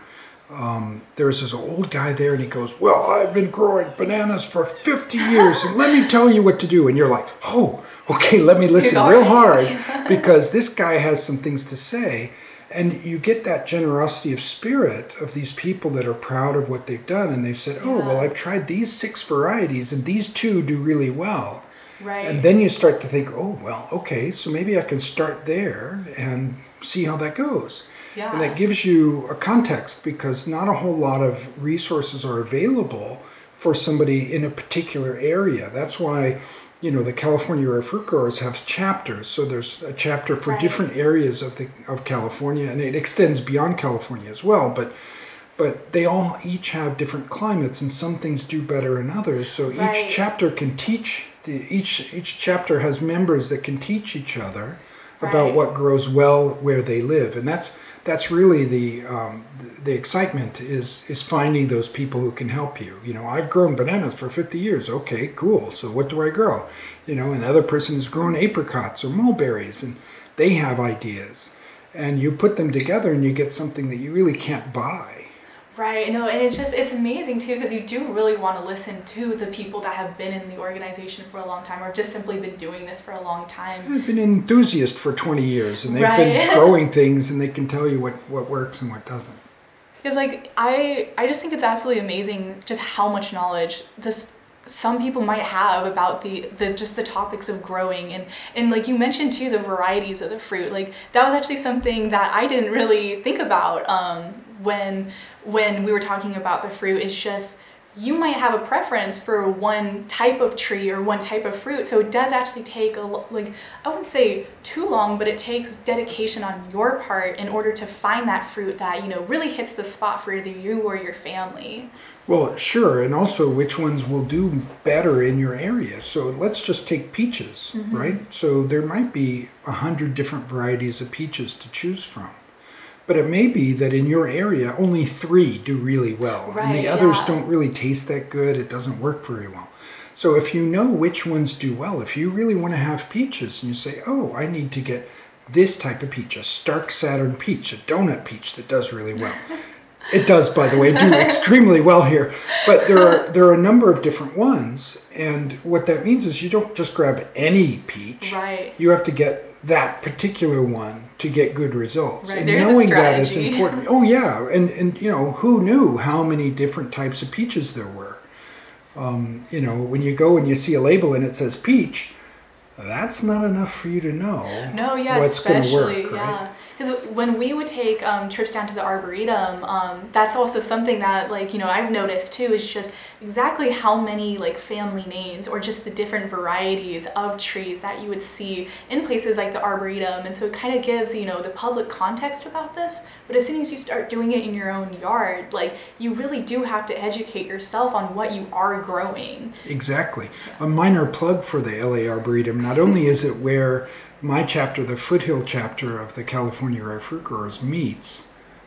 um, 0.51 1.01
there 1.15 1.25
was 1.25 1.41
this 1.41 1.55
old 1.55 1.89
guy 1.89 2.13
there, 2.13 2.33
and 2.33 2.41
he 2.41 2.47
goes, 2.47 2.79
"Well, 2.79 3.01
I've 3.09 3.33
been 3.33 3.49
growing 3.49 3.93
bananas 3.97 4.45
for 4.45 4.63
50 4.63 5.17
years, 5.33 5.63
and 5.63 5.75
let 5.75 5.91
me 5.91 6.07
tell 6.07 6.29
you 6.31 6.43
what 6.43 6.59
to 6.59 6.67
do." 6.67 6.87
And 6.87 6.95
you're 6.95 7.09
like, 7.09 7.27
"Oh, 7.45 7.83
okay, 8.07 8.37
let 8.37 8.59
me 8.59 8.67
listen 8.67 9.03
real 9.07 9.23
hard 9.23 9.67
because 10.07 10.51
this 10.51 10.69
guy 10.69 10.97
has 10.99 11.23
some 11.23 11.37
things 11.37 11.65
to 11.65 11.75
say." 11.75 12.31
And 12.71 13.03
you 13.03 13.17
get 13.17 13.43
that 13.45 13.65
generosity 13.65 14.31
of 14.31 14.39
spirit 14.39 15.15
of 15.19 15.33
these 15.33 15.51
people 15.51 15.89
that 15.91 16.05
are 16.05 16.13
proud 16.13 16.55
of 16.55 16.69
what 16.69 16.85
they've 16.85 17.07
done, 17.07 17.29
and 17.33 17.43
they've 17.43 17.65
said, 17.65 17.79
"Oh, 17.83 17.97
well, 17.97 18.19
I've 18.19 18.35
tried 18.35 18.67
these 18.67 18.93
six 18.93 19.23
varieties, 19.23 19.91
and 19.91 20.05
these 20.05 20.27
two 20.27 20.61
do 20.61 20.77
really 20.77 21.09
well." 21.09 21.63
Right. 22.01 22.25
And 22.25 22.43
then 22.43 22.59
you 22.59 22.69
start 22.69 23.01
to 23.01 23.07
think, 23.07 23.29
oh, 23.33 23.59
well, 23.61 23.87
okay, 23.91 24.31
so 24.31 24.49
maybe 24.49 24.77
I 24.77 24.81
can 24.83 24.99
start 24.99 25.45
there 25.45 26.05
and 26.17 26.55
see 26.81 27.03
how 27.05 27.17
that 27.17 27.35
goes. 27.35 27.83
Yeah. 28.15 28.31
And 28.31 28.41
that 28.41 28.55
gives 28.57 28.85
you 28.85 29.27
a 29.27 29.35
context 29.35 30.03
because 30.03 30.47
not 30.47 30.67
a 30.67 30.73
whole 30.73 30.95
lot 30.97 31.21
of 31.21 31.61
resources 31.61 32.25
are 32.25 32.39
available 32.39 33.21
for 33.53 33.73
somebody 33.75 34.33
in 34.33 34.43
a 34.43 34.49
particular 34.49 35.17
area. 35.17 35.69
That's 35.73 35.99
why, 35.99 36.39
you 36.81 36.89
know, 36.91 37.03
the 37.03 37.13
California 37.13 37.69
Rare 37.69 37.81
Fruit 37.81 38.07
Growers 38.07 38.39
have 38.39 38.65
chapters. 38.65 39.27
So 39.27 39.45
there's 39.45 39.81
a 39.83 39.91
chapter 39.93 40.35
for 40.35 40.51
Right. 40.51 40.59
different 40.61 40.95
areas 40.95 41.41
of 41.41 41.57
the 41.57 41.67
of 41.87 42.03
California, 42.05 42.69
and 42.71 42.79
it 42.81 42.95
extends 42.95 43.41
beyond 43.41 43.77
California 43.77 44.29
as 44.31 44.43
well. 44.43 44.69
But 44.69 44.93
but 45.57 45.91
they 45.91 46.05
all 46.05 46.37
each 46.41 46.69
have 46.69 46.95
different 46.95 47.29
climates, 47.29 47.81
and 47.81 47.91
some 47.91 48.17
things 48.17 48.43
do 48.43 48.61
better 48.61 48.95
than 48.95 49.09
others. 49.09 49.51
So 49.51 49.69
Right. 49.69 49.93
each 50.05 50.09
chapter 50.15 50.49
can 50.49 50.77
teach. 50.77 51.25
The, 51.49 51.65
each 51.73 52.13
each 52.13 52.37
chapter 52.37 52.79
has 52.81 53.01
members 53.01 53.49
that 53.49 53.63
can 53.63 53.77
teach 53.77 54.15
each 54.15 54.37
other 54.37 54.77
about 55.19 55.47
Right. 55.47 55.55
what 55.55 55.73
grows 55.73 56.07
well 56.07 56.49
where 56.49 56.81
they 56.83 57.01
live, 57.01 57.35
and 57.35 57.47
that's 57.47 57.71
that's 58.03 58.29
really 58.29 58.65
the 58.65 59.03
um, 59.05 59.45
the, 59.59 59.81
the 59.81 59.93
excitement 59.93 60.61
is 60.61 61.01
is 61.07 61.23
finding 61.23 61.67
those 61.67 61.89
people 61.89 62.21
who 62.21 62.31
can 62.31 62.49
help 62.49 62.79
you. 62.79 62.99
You 63.03 63.13
know, 63.15 63.25
I've 63.25 63.49
grown 63.49 63.75
bananas 63.75 64.13
for 64.13 64.29
50 64.29 64.59
years. 64.59 64.89
Okay, 64.89 65.27
cool. 65.35 65.71
So 65.71 65.89
what 65.89 66.09
do 66.09 66.21
I 66.21 66.29
grow? 66.29 66.67
You 67.07 67.15
know, 67.15 67.31
another 67.31 67.63
person 67.63 67.95
has 67.95 68.07
grown 68.09 68.35
apricots 68.35 69.03
or 69.03 69.09
mulberries, 69.09 69.81
and 69.81 69.95
they 70.35 70.51
have 70.53 70.79
ideas, 70.79 71.51
and 71.93 72.19
you 72.19 72.31
put 72.31 72.57
them 72.57 72.71
together, 72.71 73.11
and 73.11 73.23
you 73.23 73.33
get 73.33 73.51
something 73.51 73.89
that 73.89 73.97
you 73.97 74.11
really 74.13 74.33
can't 74.33 74.71
buy. 74.71 75.18
Right. 75.79 76.11
No, 76.11 76.27
and 76.27 76.41
it's 76.41 76.57
just 76.57 76.73
it's 76.73 76.91
amazing 76.91 77.39
too 77.39 77.55
because 77.55 77.71
you 77.71 77.79
do 77.79 78.11
really 78.11 78.35
want 78.35 78.59
to 78.59 78.65
listen 78.65 79.01
to 79.05 79.33
the 79.33 79.47
people 79.47 79.79
that 79.79 79.93
have 79.93 80.17
been 80.17 80.33
in 80.33 80.49
the 80.49 80.57
organization 80.57 81.23
for 81.31 81.39
a 81.39 81.45
long 81.45 81.63
time 81.63 81.81
or 81.81 81.89
just 81.93 82.11
simply 82.11 82.37
been 82.37 82.57
doing 82.57 82.85
this 82.85 82.99
for 82.99 83.11
a 83.11 83.21
long 83.21 83.47
time. 83.47 83.79
They've 83.87 84.05
been 84.05 84.17
an 84.17 84.25
enthusiast 84.25 84.99
for 84.99 85.13
20 85.13 85.41
years, 85.41 85.85
and 85.85 85.95
they've 85.95 86.03
Right. 86.03 86.33
been 86.33 86.49
growing 86.53 86.91
things, 86.91 87.31
and 87.31 87.39
they 87.39 87.47
can 87.47 87.65
tell 87.65 87.87
you 87.87 87.97
what 87.97 88.15
what 88.29 88.49
works 88.49 88.81
and 88.81 88.91
what 88.91 89.05
doesn't. 89.05 89.37
Because 90.03 90.17
like 90.17 90.51
I 90.57 91.11
I 91.17 91.27
just 91.27 91.41
think 91.41 91.53
it's 91.53 91.63
absolutely 91.63 92.01
amazing 92.03 92.61
just 92.65 92.81
how 92.81 93.07
much 93.07 93.31
knowledge 93.31 93.85
just 94.01 94.27
some 94.69 95.01
people 95.01 95.21
might 95.21 95.41
have 95.41 95.85
about 95.85 96.21
the 96.21 96.49
the 96.57 96.73
just 96.73 96.95
the 96.95 97.03
topics 97.03 97.49
of 97.49 97.61
growing. 97.61 98.13
And 98.13 98.25
and 98.55 98.69
like 98.69 98.87
you 98.87 98.97
mentioned 98.97 99.33
too 99.33 99.49
the 99.49 99.59
varieties 99.59 100.21
of 100.21 100.29
the 100.29 100.39
fruit 100.39 100.71
like 100.71 100.93
that 101.11 101.25
was 101.25 101.33
actually 101.33 101.57
something 101.57 102.09
that 102.09 102.33
I 102.33 102.47
didn't 102.47 102.71
really 102.71 103.21
think 103.23 103.39
about 103.39 103.89
um, 103.89 104.33
when 104.61 105.11
when 105.43 105.83
we 105.83 105.91
were 105.91 105.99
talking 105.99 106.35
about 106.35 106.61
the 106.61 106.69
fruit. 106.69 107.01
Is 107.01 107.15
just 107.15 107.57
you 107.95 108.13
might 108.13 108.35
have 108.35 108.53
a 108.53 108.65
preference 108.65 109.17
for 109.17 109.49
one 109.49 110.07
type 110.07 110.41
of 110.41 110.55
tree 110.55 110.89
or 110.89 111.01
one 111.01 111.19
type 111.19 111.45
of 111.45 111.55
fruit 111.55 111.87
so 111.87 111.99
it 111.99 112.11
does 112.11 112.31
actually 112.31 112.63
take 112.63 112.95
a 112.97 113.01
like 113.01 113.51
i 113.83 113.89
wouldn't 113.89 114.07
say 114.07 114.45
too 114.63 114.87
long 114.87 115.17
but 115.17 115.27
it 115.27 115.37
takes 115.37 115.77
dedication 115.77 116.43
on 116.43 116.69
your 116.71 116.99
part 116.99 117.37
in 117.37 117.47
order 117.49 117.71
to 117.71 117.87
find 117.87 118.27
that 118.27 118.47
fruit 118.51 118.77
that 118.77 119.01
you 119.01 119.09
know 119.09 119.21
really 119.23 119.51
hits 119.51 119.73
the 119.73 119.83
spot 119.83 120.21
for 120.21 120.31
either 120.33 120.49
you 120.49 120.81
or 120.81 120.95
your 120.95 121.13
family 121.13 121.89
Well, 122.27 122.55
sure, 122.57 123.01
and 123.01 123.11
also 123.11 123.49
which 123.49 123.79
ones 123.79 124.05
will 124.07 124.23
do 124.23 124.61
better 124.83 125.23
in 125.23 125.39
your 125.39 125.55
area. 125.55 125.99
So 125.99 126.29
let's 126.29 126.61
just 126.61 126.87
take 126.87 127.11
peaches, 127.11 127.71
mm-hmm. 127.73 127.97
right? 127.97 128.31
So 128.31 128.63
there 128.63 128.83
might 128.83 129.11
be 129.11 129.49
a 129.65 129.71
hundred 129.71 130.13
different 130.13 130.47
varieties 130.47 131.01
of 131.01 131.09
peaches 131.09 131.55
to 131.55 131.67
choose 131.71 132.03
from. 132.03 132.29
But 133.09 133.17
it 133.17 133.27
may 133.27 133.47
be 133.47 133.71
that 133.71 133.91
in 133.91 134.05
your 134.05 134.27
area 134.27 134.75
only 134.77 135.03
three 135.03 135.57
do 135.57 135.77
really 135.77 136.13
well, 136.13 136.55
and 136.55 136.75
the 136.75 136.87
others 136.87 137.17
yeah. 137.17 137.25
don't 137.25 137.47
really 137.47 137.69
taste 137.69 138.07
that 138.07 138.29
good. 138.29 138.55
It 138.55 138.69
doesn't 138.69 139.01
work 139.01 139.25
very 139.25 139.47
well. 139.47 139.67
So 140.13 140.35
if 140.35 140.53
you 140.53 140.63
know 140.63 140.91
which 140.91 141.25
ones 141.25 141.55
do 141.55 141.73
well, 141.73 142.01
if 142.01 142.15
you 142.15 142.29
really 142.29 142.53
want 142.53 142.75
to 142.75 142.77
have 142.77 143.09
peaches 143.09 143.63
and 143.63 143.69
you 143.69 143.73
say, 143.73 144.03
"Oh, 144.05 144.33
I 144.35 144.45
need 144.45 144.71
to 144.73 144.79
get 144.79 145.09
this 145.49 145.75
type 145.75 146.03
of 146.03 146.11
peach, 146.11 146.35
a 146.35 146.43
Stark 146.43 146.91
Saturn 146.91 147.35
peach, 147.35 147.73
a 147.73 147.77
donut 147.77 148.25
peach 148.25 148.53
that 148.53 148.67
does 148.67 148.93
really 148.93 149.15
well." 149.15 149.33
It 150.11 150.25
does, 150.25 150.49
by 150.49 150.67
the 150.67 150.77
way, 150.77 150.91
do 150.91 151.13
extremely 151.13 151.81
well 151.81 152.03
here. 152.03 152.33
But 152.65 152.87
there 152.87 153.05
are 153.07 153.29
there 153.29 153.45
are 153.45 153.53
a 153.53 153.57
number 153.57 153.91
of 153.91 154.01
different 154.01 154.37
ones, 154.37 154.97
and 155.13 155.53
what 155.63 155.85
that 155.85 156.05
means 156.05 156.25
is 156.25 156.41
you 156.41 156.49
don't 156.49 156.75
just 156.75 156.93
grab 156.95 157.27
any 157.35 157.77
peach. 157.77 158.33
Right. 158.33 158.73
You 158.77 158.89
have 158.89 159.03
to 159.03 159.11
get 159.11 159.45
that 159.63 160.01
particular 160.01 160.63
one 160.63 161.09
to 161.19 161.29
get 161.29 161.53
good 161.53 161.75
results. 161.75 162.29
Right, 162.29 162.39
And 162.39 162.47
there's 162.47 162.63
a 162.63 162.71
knowing 162.71 162.89
that 162.91 163.19
is 163.19 163.35
important. 163.35 163.87
Oh 163.89 164.01
yeah, 164.01 164.47
and 164.49 164.69
and 164.71 164.99
you 165.01 165.11
know 165.11 165.33
who 165.33 165.61
knew 165.61 165.97
how 165.97 166.23
many 166.23 166.49
different 166.49 166.91
types 166.91 167.21
of 167.21 167.31
peaches 167.31 167.73
there 167.73 167.87
were. 167.87 168.19
Um, 168.95 169.45
you 169.51 169.61
know 169.61 169.81
when 169.81 170.01
you 170.01 170.15
go 170.15 170.37
and 170.37 170.47
you 170.47 170.55
see 170.55 170.73
a 170.73 170.81
label 170.81 171.13
and 171.13 171.23
it 171.23 171.35
says 171.35 171.55
peach, 171.55 172.11
that's 172.77 173.21
not 173.21 173.43
enough 173.43 173.73
for 173.73 173.89
you 173.89 174.01
to 174.01 174.11
know. 174.11 174.71
No, 174.73 174.95
yeah, 174.95 175.19
what's 175.19 175.39
going 175.39 175.61
to 175.61 175.67
especially 175.67 176.03
work, 176.03 176.13
right? 176.13 176.21
yeah. 176.21 176.53
Because 176.79 177.05
when 177.09 177.37
we 177.37 177.51
would 177.51 177.67
take 177.67 178.01
um, 178.03 178.29
trips 178.29 178.51
down 178.51 178.65
to 178.67 178.73
the 178.73 178.81
arboretum, 178.81 179.65
um, 179.65 180.07
that's 180.13 180.37
also 180.37 180.61
something 180.61 180.99
that 180.99 181.29
like 181.29 181.51
you 181.51 181.59
know 181.59 181.67
I've 181.67 181.91
noticed 181.91 182.31
too 182.31 182.53
is 182.53 182.65
just 182.65 182.93
exactly 183.21 183.69
how 183.69 183.99
many 183.99 184.37
like 184.37 184.57
family 184.57 185.03
names 185.03 185.45
or 185.45 185.59
just 185.59 185.83
the 185.83 185.89
different 185.89 186.29
varieties 186.29 187.05
of 187.17 187.37
trees 187.37 187.81
that 187.81 188.01
you 188.01 188.07
would 188.07 188.21
see 188.21 188.69
in 188.89 189.05
places 189.05 189.35
like 189.35 189.51
the 189.51 189.61
arboretum, 189.61 190.25
and 190.25 190.33
so 190.33 190.45
it 190.45 190.53
kind 190.53 190.73
of 190.73 190.81
gives 190.81 191.13
you 191.13 191.25
know 191.25 191.41
the 191.41 191.49
public 191.49 191.89
context 191.89 192.45
about 192.45 192.73
this. 192.73 193.01
But 193.27 193.35
as 193.35 193.45
soon 193.45 193.59
as 193.59 193.73
you 193.73 193.77
start 193.77 194.09
doing 194.09 194.31
it 194.31 194.45
in 194.45 194.53
your 194.53 194.71
own 194.71 194.93
yard, 194.93 195.51
like 195.51 195.75
you 195.97 196.13
really 196.13 196.41
do 196.41 196.63
have 196.63 196.85
to 196.85 196.97
educate 196.97 197.45
yourself 197.45 197.93
on 197.93 198.15
what 198.15 198.31
you 198.31 198.47
are 198.53 198.81
growing. 198.81 199.53
Exactly. 199.65 200.29
A 200.61 200.67
minor 200.67 201.05
plug 201.05 201.43
for 201.43 201.61
the 201.61 201.83
LA 201.83 202.09
Arboretum. 202.09 202.61
Not 202.61 202.79
only 202.79 203.07
is 203.07 203.25
it 203.25 203.35
where 203.35 203.89
my 204.21 204.43
chapter, 204.43 204.83
the 204.83 204.97
Foothill 204.97 205.43
chapter 205.43 205.97
of 205.97 206.15
the 206.15 206.23
California 206.23 206.83
Rare 206.83 206.99
Fruit 206.99 207.23
Growers, 207.23 207.61
meets, 207.61 208.23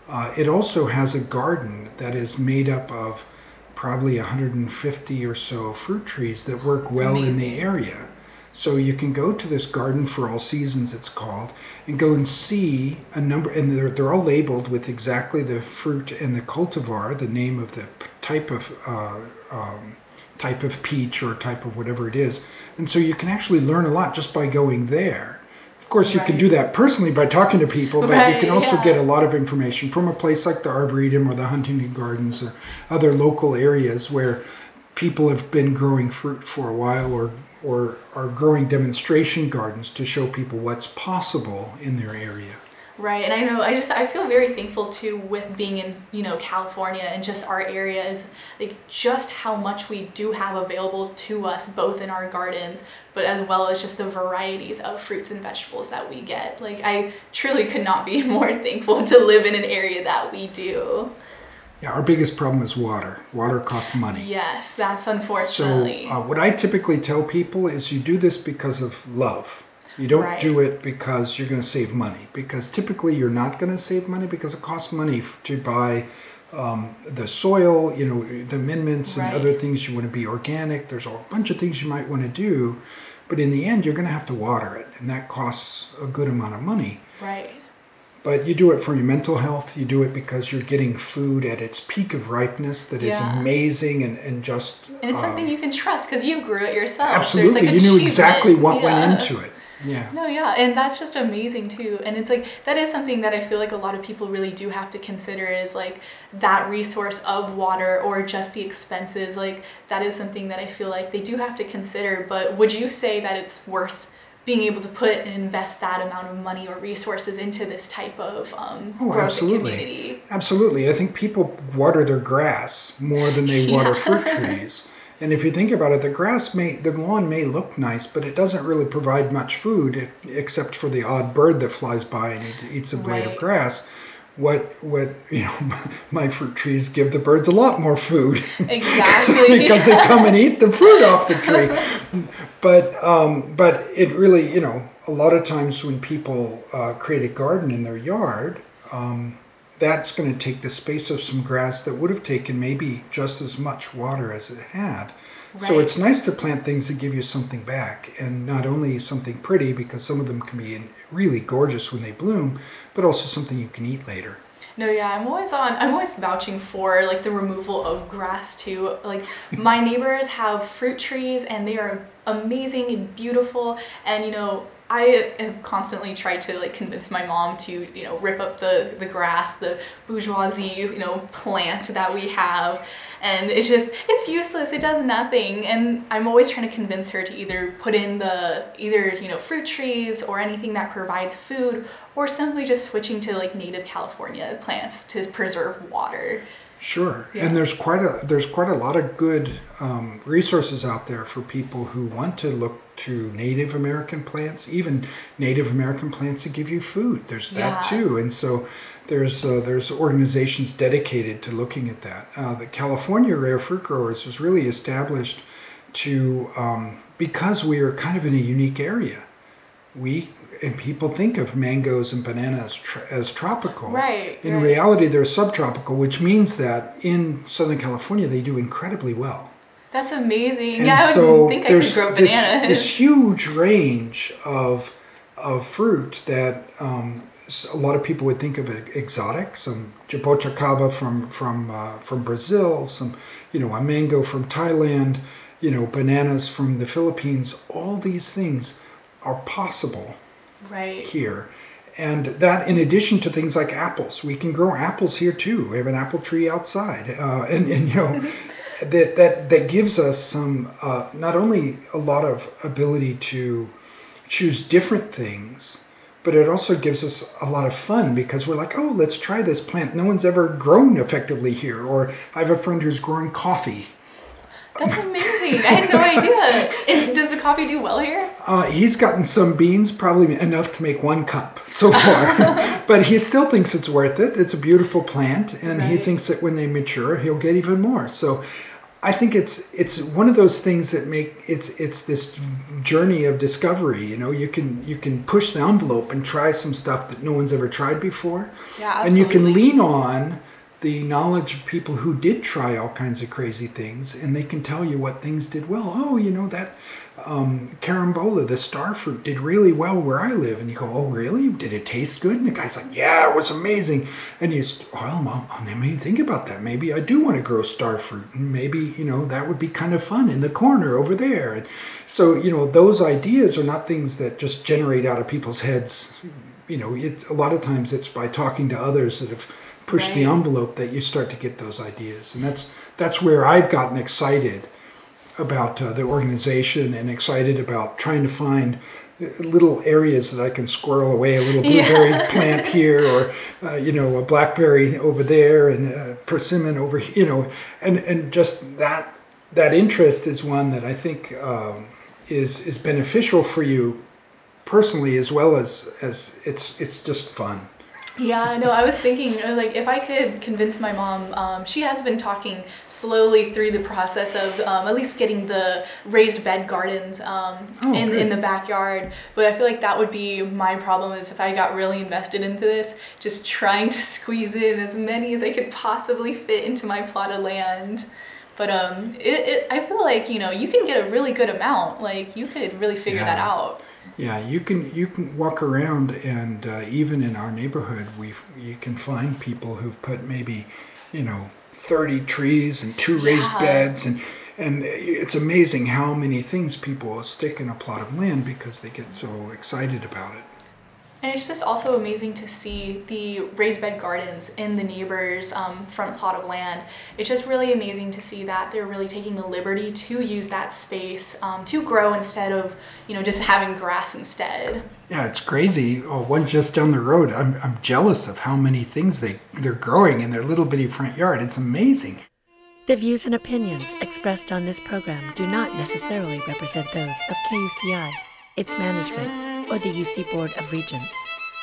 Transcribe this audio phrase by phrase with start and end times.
[0.09, 3.27] uh, it also has a garden that is made up of
[3.75, 8.09] probably 150 or so fruit trees that work well in the area.
[8.55, 11.55] So you can go to this garden for all seasons, it's called,
[11.87, 16.13] and go and see a number, and they're, they're all labeled with exactly the fruit
[16.13, 17.87] and the cultivar, the name of the
[18.21, 19.97] type of uh, um,
[20.39, 22.43] type of peach or type of whatever it is.
[22.77, 25.42] And so you can actually learn a lot just by going there.
[25.93, 28.77] Of course, you can do that personally by talking to people, but you can also
[28.77, 28.83] yeah.
[28.85, 32.43] get a lot of information from a place like the Arboretum or the Huntington Gardens
[32.43, 32.55] or
[32.89, 34.43] other local areas where
[34.95, 37.33] people have been growing fruit for a while or
[37.63, 42.57] or are growing demonstration gardens to show people what's possible in their area.
[42.99, 46.23] Right, and I know I just I feel very thankful too with being in you
[46.23, 48.23] know California and just our area is
[48.61, 52.83] like just how much we do have available to us both in our gardens,
[53.15, 56.61] but as well as just the varieties of fruits and vegetables that we get.
[56.61, 60.49] Like I truly could not be more thankful to live in an area that we
[60.49, 61.11] do.
[61.81, 63.21] Yeah, our biggest problem is water.
[63.33, 64.23] Water costs money.
[64.23, 66.07] Yes, that's unfortunately.
[66.07, 69.65] So uh, what I typically tell people is you do this because of love
[69.99, 70.41] you don't right.
[70.41, 72.29] do it because you're going to save money.
[72.33, 76.07] Because typically you're not going to save money because it costs money to buy
[76.53, 79.35] um, the soil, you know, the amendments and right.
[79.35, 79.89] other things.
[79.89, 80.89] You want to be organic.
[80.89, 82.81] There's a bunch of things you might want to do.
[83.29, 86.07] But in the end, you're going to have to water it, and that costs a
[86.07, 87.01] good amount of money.
[87.21, 87.51] Right.
[88.23, 89.77] But you do it for your mental health.
[89.77, 93.33] You do it because you're getting food at its peak of ripeness that yeah.
[93.33, 94.89] is amazing and, and just.
[94.89, 97.11] And it's uh, something you can trust because you grew it yourself.
[97.11, 97.63] Absolutely.
[97.63, 98.93] Like you knew exactly what yeah.
[98.93, 99.53] went into it.
[99.85, 100.11] Yeah.
[100.13, 100.55] No, yeah.
[100.57, 102.01] And that's just amazing too.
[102.05, 104.51] And it's like that is something that I feel like a lot of people really
[104.51, 106.01] do have to consider is like
[106.35, 109.37] that resource of water or just the expenses.
[109.37, 112.27] Like that is something that I feel like they do have to consider.
[112.29, 114.07] But would you say that it's worth
[114.45, 118.19] being able to put and invest that amount of money or resources into this type
[118.19, 119.71] of um, oh, growth absolutely.
[119.71, 120.23] community?
[120.31, 120.89] Absolutely.
[120.89, 123.77] I think people water their grass more than they yeah.
[123.77, 124.85] water fruit trees.
[125.23, 128.25] And if you think about it, the grass may, the lawn may look nice, but
[128.25, 132.45] it doesn't really provide much food except for the odd bird that flies by and
[132.45, 133.33] it eats a blade right.
[133.33, 133.85] of grass.
[134.35, 135.75] What what you know,
[136.11, 138.43] my fruit trees give the birds a lot more food.
[138.59, 139.59] Exactly.
[139.59, 142.25] because they come and eat the fruit off the tree.
[142.61, 147.23] but um, but it really you know a lot of times when people uh, create
[147.23, 148.61] a garden in their yard.
[148.91, 149.39] Um,
[149.83, 153.43] that's going to take the space of some grass that would have taken maybe just
[153.43, 155.13] as much water as it had.
[155.55, 155.67] Right.
[155.67, 159.39] So it's nice to plant things that give you something back, and not only something
[159.39, 162.61] pretty, because some of them can be really gorgeous when they bloom,
[162.95, 164.39] but also something you can eat later.
[164.77, 165.73] No, yeah, I'm always on.
[165.73, 168.97] I'm always vouching for like the removal of grass too.
[169.03, 169.25] Like
[169.59, 173.79] my neighbors have fruit trees, and they are amazing and beautiful.
[174.07, 178.19] And you know, I have constantly tried to like convince my mom to you know
[178.19, 182.87] rip up the the grass, the bourgeoisie you know plant that we have,
[183.23, 184.71] and it's just it's useless.
[184.71, 188.67] It does nothing, and I'm always trying to convince her to either put in the
[188.77, 193.35] either you know fruit trees or anything that provides food, or simply just switching to
[193.35, 196.43] like native California plants to preserve water.
[196.83, 197.47] Sure, yeah.
[197.47, 201.41] and there's quite a there's quite a lot of good um, resources out there for
[201.41, 205.07] people who want to look to Native American plants, even
[205.39, 207.29] Native American plants that give you food.
[207.29, 207.71] There's yeah.
[207.71, 208.67] that too, and so
[209.07, 212.27] there's uh, there's organizations dedicated to looking at that.
[212.35, 215.41] Uh, the California Rare Fruit Growers was really established
[215.93, 219.23] to um, because we are kind of in a unique area.
[219.95, 220.31] We
[220.63, 223.91] and people think of mangoes and bananas tr- as tropical.
[223.91, 224.43] Right.
[224.45, 224.63] In right.
[224.63, 229.51] reality, they're subtropical, which means that in Southern California they do incredibly well.
[229.91, 230.77] That's amazing.
[230.77, 232.69] And yeah, I so think I could grow bananas.
[232.69, 234.95] This, this huge range of
[235.37, 237.29] of fruit that um,
[237.73, 239.57] a lot of people would think of as exotic.
[239.57, 243.17] Some jaboticaba from from uh, from Brazil, some
[243.53, 245.19] you know a mango from Thailand,
[245.61, 247.55] you know bananas from the Philippines.
[247.69, 248.75] All these things
[249.23, 250.17] are possible
[250.71, 251.05] right.
[251.05, 251.49] here.
[251.99, 255.69] And that, in addition to things like apples, we can grow apples here too.
[255.69, 258.31] We have an apple tree outside, uh, and, and you know,
[258.83, 263.69] that that that gives us some uh, not only a lot of ability to
[264.27, 265.81] choose different things,
[266.23, 269.43] but it also gives us a lot of fun because we're like, oh, let's try
[269.43, 269.95] this plant.
[269.95, 271.87] No one's ever grown effectively here.
[271.87, 273.89] Or I have a friend who's growing coffee
[274.79, 275.42] that's amazing.
[275.61, 276.71] I had no idea.
[276.89, 278.35] And does the coffee do well here?
[278.47, 282.83] Uh, he's gotten some beans, probably enough to make one cup so far.
[282.87, 284.37] but he still thinks it's worth it.
[284.37, 285.91] It's a beautiful plant, and right.
[285.91, 288.09] he thinks that when they mature, he'll get even more.
[288.09, 288.43] So
[289.05, 292.39] I think it's it's one of those things that make it's it's this
[292.83, 294.05] journey of discovery.
[294.07, 297.33] You know, you can you can push the envelope and try some stuff that no
[297.33, 298.51] one's ever tried before.
[298.79, 299.09] Yeah, absolutely.
[299.09, 300.41] And you can lean on
[300.83, 304.63] the knowledge of people who did try all kinds of crazy things, and they can
[304.63, 305.93] tell you what things did well.
[305.95, 306.77] Oh, you know that
[307.25, 310.61] um, carambola, the star fruit, did really well where I live.
[310.61, 311.49] And you go, oh, really?
[311.49, 312.37] Did it taste good?
[312.37, 314.09] And the guy's like, yeah, it was amazing.
[314.41, 316.63] And you, well, well, let me think about that.
[316.63, 319.69] Maybe I do want to grow star fruit, and maybe you know that would be
[319.69, 321.55] kind of fun in the corner over there.
[321.55, 321.67] And
[322.07, 326.13] so you know those ideas are not things that just generate out of people's heads.
[326.69, 329.53] You know, it, a lot of times it's by talking to others that have
[329.93, 330.15] push right.
[330.15, 333.97] the envelope that you start to get those ideas and that's that's where i've gotten
[333.99, 334.69] excited
[335.39, 338.79] about uh, the organization and excited about trying to find
[339.39, 342.31] little areas that I can squirrel away a little blueberry yeah.
[342.31, 343.33] plant here, or
[343.63, 347.99] uh, you know a blackberry over there, and a persimmon over here, you know, and
[347.99, 349.15] and just that
[349.53, 351.87] that interest is one that I think um,
[352.29, 354.03] is is beneficial for you
[354.65, 357.69] personally as well as as it's it's just fun.
[358.19, 358.71] Yeah, I know.
[358.71, 362.03] I was thinking, I was like, if I could convince my mom, um, she has
[362.03, 367.21] been talking slowly through the process of um, at least getting the raised bed gardens
[367.21, 369.13] um, oh, in, in the backyard.
[369.35, 372.43] But I feel like that would be my problem is if I got really invested
[372.43, 376.85] into this, just trying to squeeze in as many as I could possibly fit into
[376.85, 378.05] my plot of land.
[378.59, 381.49] But um, it, it, I feel like, you know, you can get a really good
[381.49, 382.03] amount.
[382.03, 383.37] Like, you could really figure yeah.
[383.37, 383.81] that out.
[384.17, 388.77] Yeah, you can you can walk around, and uh, even in our neighborhood, we you
[388.77, 390.67] can find people who've put maybe,
[391.13, 393.59] you know, thirty trees and two raised yeah.
[393.59, 394.21] beds, and
[394.59, 398.91] and it's amazing how many things people stick in a plot of land because they
[398.91, 400.45] get so excited about it.
[401.23, 405.87] And it's just also amazing to see the raised bed gardens in the neighbor's um,
[405.87, 406.85] front plot of land.
[407.17, 410.73] It's just really amazing to see that they're really taking the liberty to use that
[410.73, 412.75] space um, to grow instead of,
[413.07, 414.83] you know, just having grass instead.
[415.09, 416.03] Yeah, it's crazy.
[416.03, 419.75] Oh, one just down the road, I'm, I'm jealous of how many things they, they're
[419.75, 421.41] growing in their little bitty front yard.
[421.41, 422.19] It's amazing.
[422.87, 428.11] The views and opinions expressed on this program do not necessarily represent those of KUCI,
[428.57, 431.17] its management, or the UC Board of Regents.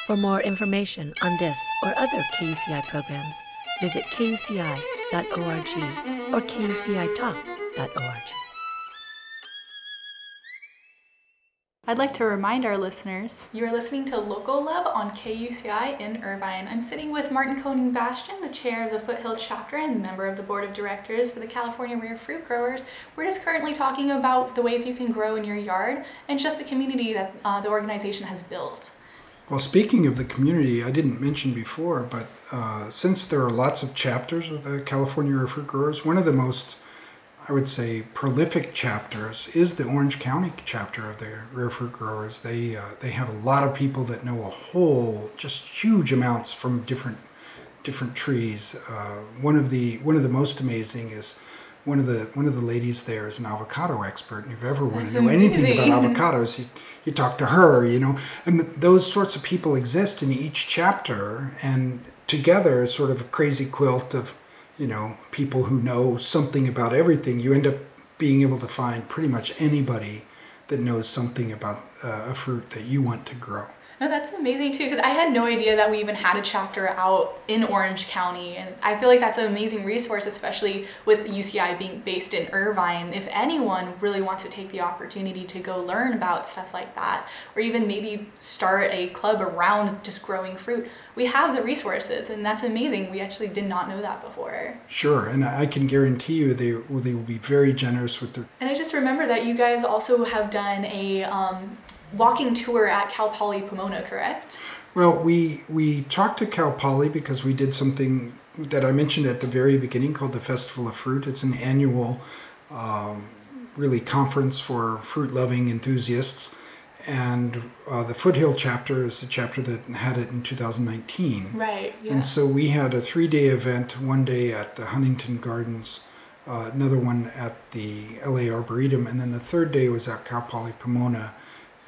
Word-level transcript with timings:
For 0.08 0.18
more 0.18 0.42
information 0.42 1.13
on 1.22 1.38
this 1.38 1.56
or 1.86 1.94
other 1.96 2.24
KUCI 2.39 2.82
programs, 2.88 3.36
visit 3.82 4.04
kuci.org 4.06 5.70
or 6.34 6.42
kucitalk.org. 6.42 8.49
I'd 11.89 11.98
like 11.98 12.13
to 12.15 12.25
remind 12.25 12.67
our 12.67 12.77
listeners 12.77 13.50
you're 13.51 13.72
listening 13.72 14.05
to 14.05 14.19
Local 14.19 14.63
Love 14.63 14.86
on 14.86 15.10
KUCI 15.10 16.00
in 16.00 16.24
Irvine. 16.24 16.67
I'm 16.67 16.81
sitting 16.81 17.12
with 17.12 17.31
Martin 17.31 17.63
Koning 17.63 17.91
Bastiaan, 17.91 18.43
the 18.43 18.50
chair 18.50 18.86
of 18.86 18.93
the 18.93 19.00
Foothill 19.00 19.36
chapter 19.36 19.75
and 19.75 20.00
member 20.00 20.27
of 20.27 20.38
the 20.38 20.43
board 20.43 20.63
of 20.65 20.72
directors 20.72 21.31
for 21.31 21.39
the 21.39 21.48
California 21.48 21.98
Rare 21.98 22.15
Fruit 22.15 22.46
Growers. 22.46 22.84
We're 23.15 23.25
just 23.25 23.41
currently 23.41 23.74
talking 23.74 24.12
about 24.12 24.53
the 24.53 24.62
ways 24.62 24.86
you 24.86 24.93
can 24.93 25.12
grow 25.12 25.36
in 25.36 25.43
your 25.43 25.55
yard 25.55 26.05
and 26.27 26.38
just 26.38 26.60
the 26.60 26.63
community 26.63 27.12
that 27.13 27.34
uh, 27.43 27.60
the 27.60 27.69
organization 27.69 28.27
has 28.27 28.43
built. 28.43 28.91
Well, 29.50 29.60
speaking 29.60 30.05
of 30.05 30.15
the 30.15 30.25
community, 30.25 30.84
I 30.84 30.91
didn't 30.91 31.19
mention 31.19 31.55
before, 31.55 32.04
but 32.04 32.28
uh, 32.52 32.91
since 32.91 33.25
there 33.25 33.43
are 33.43 33.49
lots 33.49 33.82
of 33.82 33.95
chapters 33.95 34.47
of 34.52 34.63
the 34.63 34.80
California 34.82 35.36
Rare 35.36 35.47
Fruit 35.47 35.65
Growers, 35.65 36.06
one 36.06 36.19
of 36.19 36.25
the 36.25 36.34
most 36.34 36.75
I 37.50 37.52
would 37.52 37.68
say, 37.68 38.04
prolific 38.14 38.76
chapters 38.76 39.50
is 39.56 39.74
the 39.74 39.84
Orange 39.84 40.20
County 40.20 40.54
chapter 40.66 41.10
of 41.10 41.18
the 41.18 41.40
Rare 41.52 41.72
Fruit 41.72 41.92
Growers. 41.92 42.42
They 42.42 42.78
uh, 42.78 42.84
they 43.00 43.10
have 43.10 43.28
a 43.28 43.40
lot 43.40 43.68
of 43.68 43.74
people 43.74 44.04
that 44.04 44.24
know 44.24 44.44
a 44.44 44.52
whole, 44.52 45.32
just 45.36 45.64
huge 45.64 46.14
amounts 46.14 46.54
from 46.54 46.84
different 46.84 47.18
different 47.84 48.14
trees. 48.14 48.76
Uh, 48.88 49.22
one 49.42 49.56
of 49.56 49.72
the 49.72 49.98
one 49.98 50.16
of 50.16 50.22
the 50.22 50.30
most 50.30 50.60
amazing 50.60 51.10
is 51.10 51.38
one 51.86 51.98
of 51.98 52.06
the 52.06 52.30
one 52.36 52.46
of 52.46 52.54
the 52.54 52.62
ladies 52.62 53.04
there 53.04 53.28
is 53.28 53.40
an 53.40 53.48
avocado 53.48 54.04
expert, 54.04 54.44
and 54.46 54.54
if 54.54 54.62
you 54.62 54.70
ever 54.70 54.86
want 54.86 55.06
That's 55.06 55.16
to 55.16 55.22
know 55.24 55.30
amazing. 55.30 55.66
anything 55.66 55.80
about 55.80 56.04
avocados, 56.16 56.60
you, 56.60 56.66
you 57.04 57.12
talk 57.12 57.40
to 57.40 57.48
her. 57.48 57.84
You 57.84 58.00
know, 58.00 58.18
and 58.46 58.60
those 58.78 59.12
sorts 59.12 59.36
of 59.36 59.42
people 59.42 59.76
exist 59.76 60.22
in 60.22 60.32
each 60.32 60.68
chapter, 60.68 61.58
and 61.64 62.06
together, 62.28 62.86
sort 62.86 63.10
of 63.10 63.22
a 63.22 63.24
crazy 63.24 63.66
quilt 63.66 64.14
of 64.14 64.36
you 64.80 64.88
know, 64.88 65.18
people 65.32 65.63
who 65.63 65.82
know 65.82 66.18
something 66.18 66.68
about 66.68 66.94
everything, 66.94 67.39
you 67.39 67.54
end 67.54 67.68
up 67.68 67.76
being 68.18 68.42
able 68.42 68.58
to 68.60 68.68
find 68.68 69.08
pretty 69.10 69.28
much 69.28 69.54
anybody 69.60 70.24
that 70.70 70.80
knows 70.80 71.08
something 71.08 71.52
about 71.52 71.80
uh, 72.04 72.28
a 72.30 72.34
fruit 72.34 72.70
that 72.72 72.86
you 72.86 73.02
want 73.02 73.26
to 73.26 73.36
grow. 73.36 73.68
No, 74.00 74.08
that's 74.08 74.32
amazing 74.32 74.72
too, 74.72 74.86
because 74.86 75.00
I 75.00 75.10
had 75.10 75.34
no 75.34 75.46
idea 75.46 75.76
that 75.76 75.92
we 75.92 76.00
even 76.00 76.16
had 76.16 76.38
a 76.38 76.42
chapter 76.42 76.90
out 76.90 77.38
in 77.50 77.66
Orange 77.66 78.08
County. 78.08 78.56
And 78.56 78.74
I 78.82 78.98
feel 78.98 79.10
like 79.10 79.20
that's 79.20 79.38
an 79.38 79.48
amazing 79.48 79.84
resource, 79.84 80.26
especially 80.26 80.86
with 81.06 81.28
UCI 81.28 81.78
being 81.78 82.00
based 82.00 82.34
in 82.34 82.48
Irvine. 82.54 83.14
If 83.14 83.28
anyone 83.30 83.94
really 84.00 84.22
wants 84.22 84.44
to 84.44 84.50
take 84.50 84.70
the 84.70 84.80
opportunity 84.80 85.44
to 85.44 85.60
go 85.60 85.84
learn 85.84 86.14
about 86.14 86.48
stuff 86.48 86.74
like 86.74 86.96
that, 86.96 87.28
or 87.56 87.62
even 87.62 87.88
maybe 87.88 88.30
start 88.40 88.90
a 88.94 89.08
club 89.08 89.42
around 89.42 90.02
just 90.02 90.22
growing 90.22 90.56
fruit, 90.56 90.88
we 91.16 91.26
have 91.26 91.54
the 91.54 91.62
resources, 91.62 92.30
and 92.30 92.46
that's 92.46 92.64
amazing. 92.64 93.12
We 93.12 93.20
actually 93.20 93.50
did 93.50 93.66
not 93.66 93.90
know 93.90 94.02
that 94.02 94.22
before. 94.22 94.80
Sure, 94.88 95.28
and 95.28 95.44
I 95.44 95.66
can 95.66 95.88
guarantee 95.88 96.36
you 96.36 96.54
they, 96.54 96.72
they 96.72 97.14
will 97.14 97.24
be 97.24 97.38
very 97.38 97.74
generous 97.74 98.22
with 98.22 98.34
their. 98.34 98.48
And 98.62 98.70
I 98.70 98.76
just 98.76 98.94
remember 98.94 99.28
that 99.28 99.46
you 99.46 99.56
guys 99.56 99.84
also 99.84 100.24
have 100.24 100.50
done 100.50 100.86
a 100.86 101.26
um, 101.26 101.78
walking 102.13 102.54
tour 102.54 102.88
at 102.88 103.10
Cal 103.10 103.30
Poly 103.30 103.62
Pomona, 103.62 104.02
correct? 104.02 104.58
Well, 104.95 105.15
we 105.15 105.63
we 105.69 106.04
talked 106.04 106.39
to 106.39 106.45
Cal 106.45 106.72
Poly 106.72 107.10
because 107.10 107.43
we 107.43 107.54
did 107.54 107.74
something 107.74 108.34
that 108.58 108.84
I 108.84 108.91
mentioned 108.91 109.26
at 109.28 109.39
the 109.39 109.48
very 109.48 109.78
beginning 109.78 110.13
called 110.13 110.34
the 110.34 110.41
Festival 110.41 110.88
of 110.88 110.95
Fruit. 110.95 111.28
It's 111.28 111.43
an 111.43 111.54
annual, 111.54 112.19
um, 112.72 113.30
really 113.76 114.00
conference 114.00 114.60
for 114.60 114.98
fruit 114.98 115.32
loving 115.32 115.69
enthusiasts, 115.69 116.50
and 117.06 117.72
uh, 117.88 118.04
the 118.04 118.13
Foothill 118.13 118.56
chapter 118.56 119.04
is 119.04 119.22
the 119.22 119.28
chapter 119.28 119.62
that 119.62 119.86
had 119.95 120.17
it 120.17 120.30
in 120.30 120.43
2019. 120.43 121.52
Right. 121.54 121.95
Yeah. 122.04 122.13
And 122.13 122.26
so 122.26 122.45
we 122.45 122.69
had 122.69 122.93
a 122.93 123.02
three-day 123.02 123.45
event. 123.45 124.02
One 124.02 124.26
day 124.26 124.52
at 124.52 124.76
the 124.76 124.88
Huntington 124.88 125.38
Gardens. 125.38 126.02
Uh, 126.48 126.72
another 126.74 126.98
one 126.98 127.32
at 127.36 127.56
the 127.72 128.06
LA 128.26 128.52
Arboretum, 128.52 129.06
and 129.06 129.22
then 129.22 129.32
the 129.32 129.39
third 129.39 129.72
day 129.72 129.88
was 129.88 130.08
at 130.08 130.26
Cal 130.26 130.41
Poly 130.41 130.74
Pomona 130.80 131.36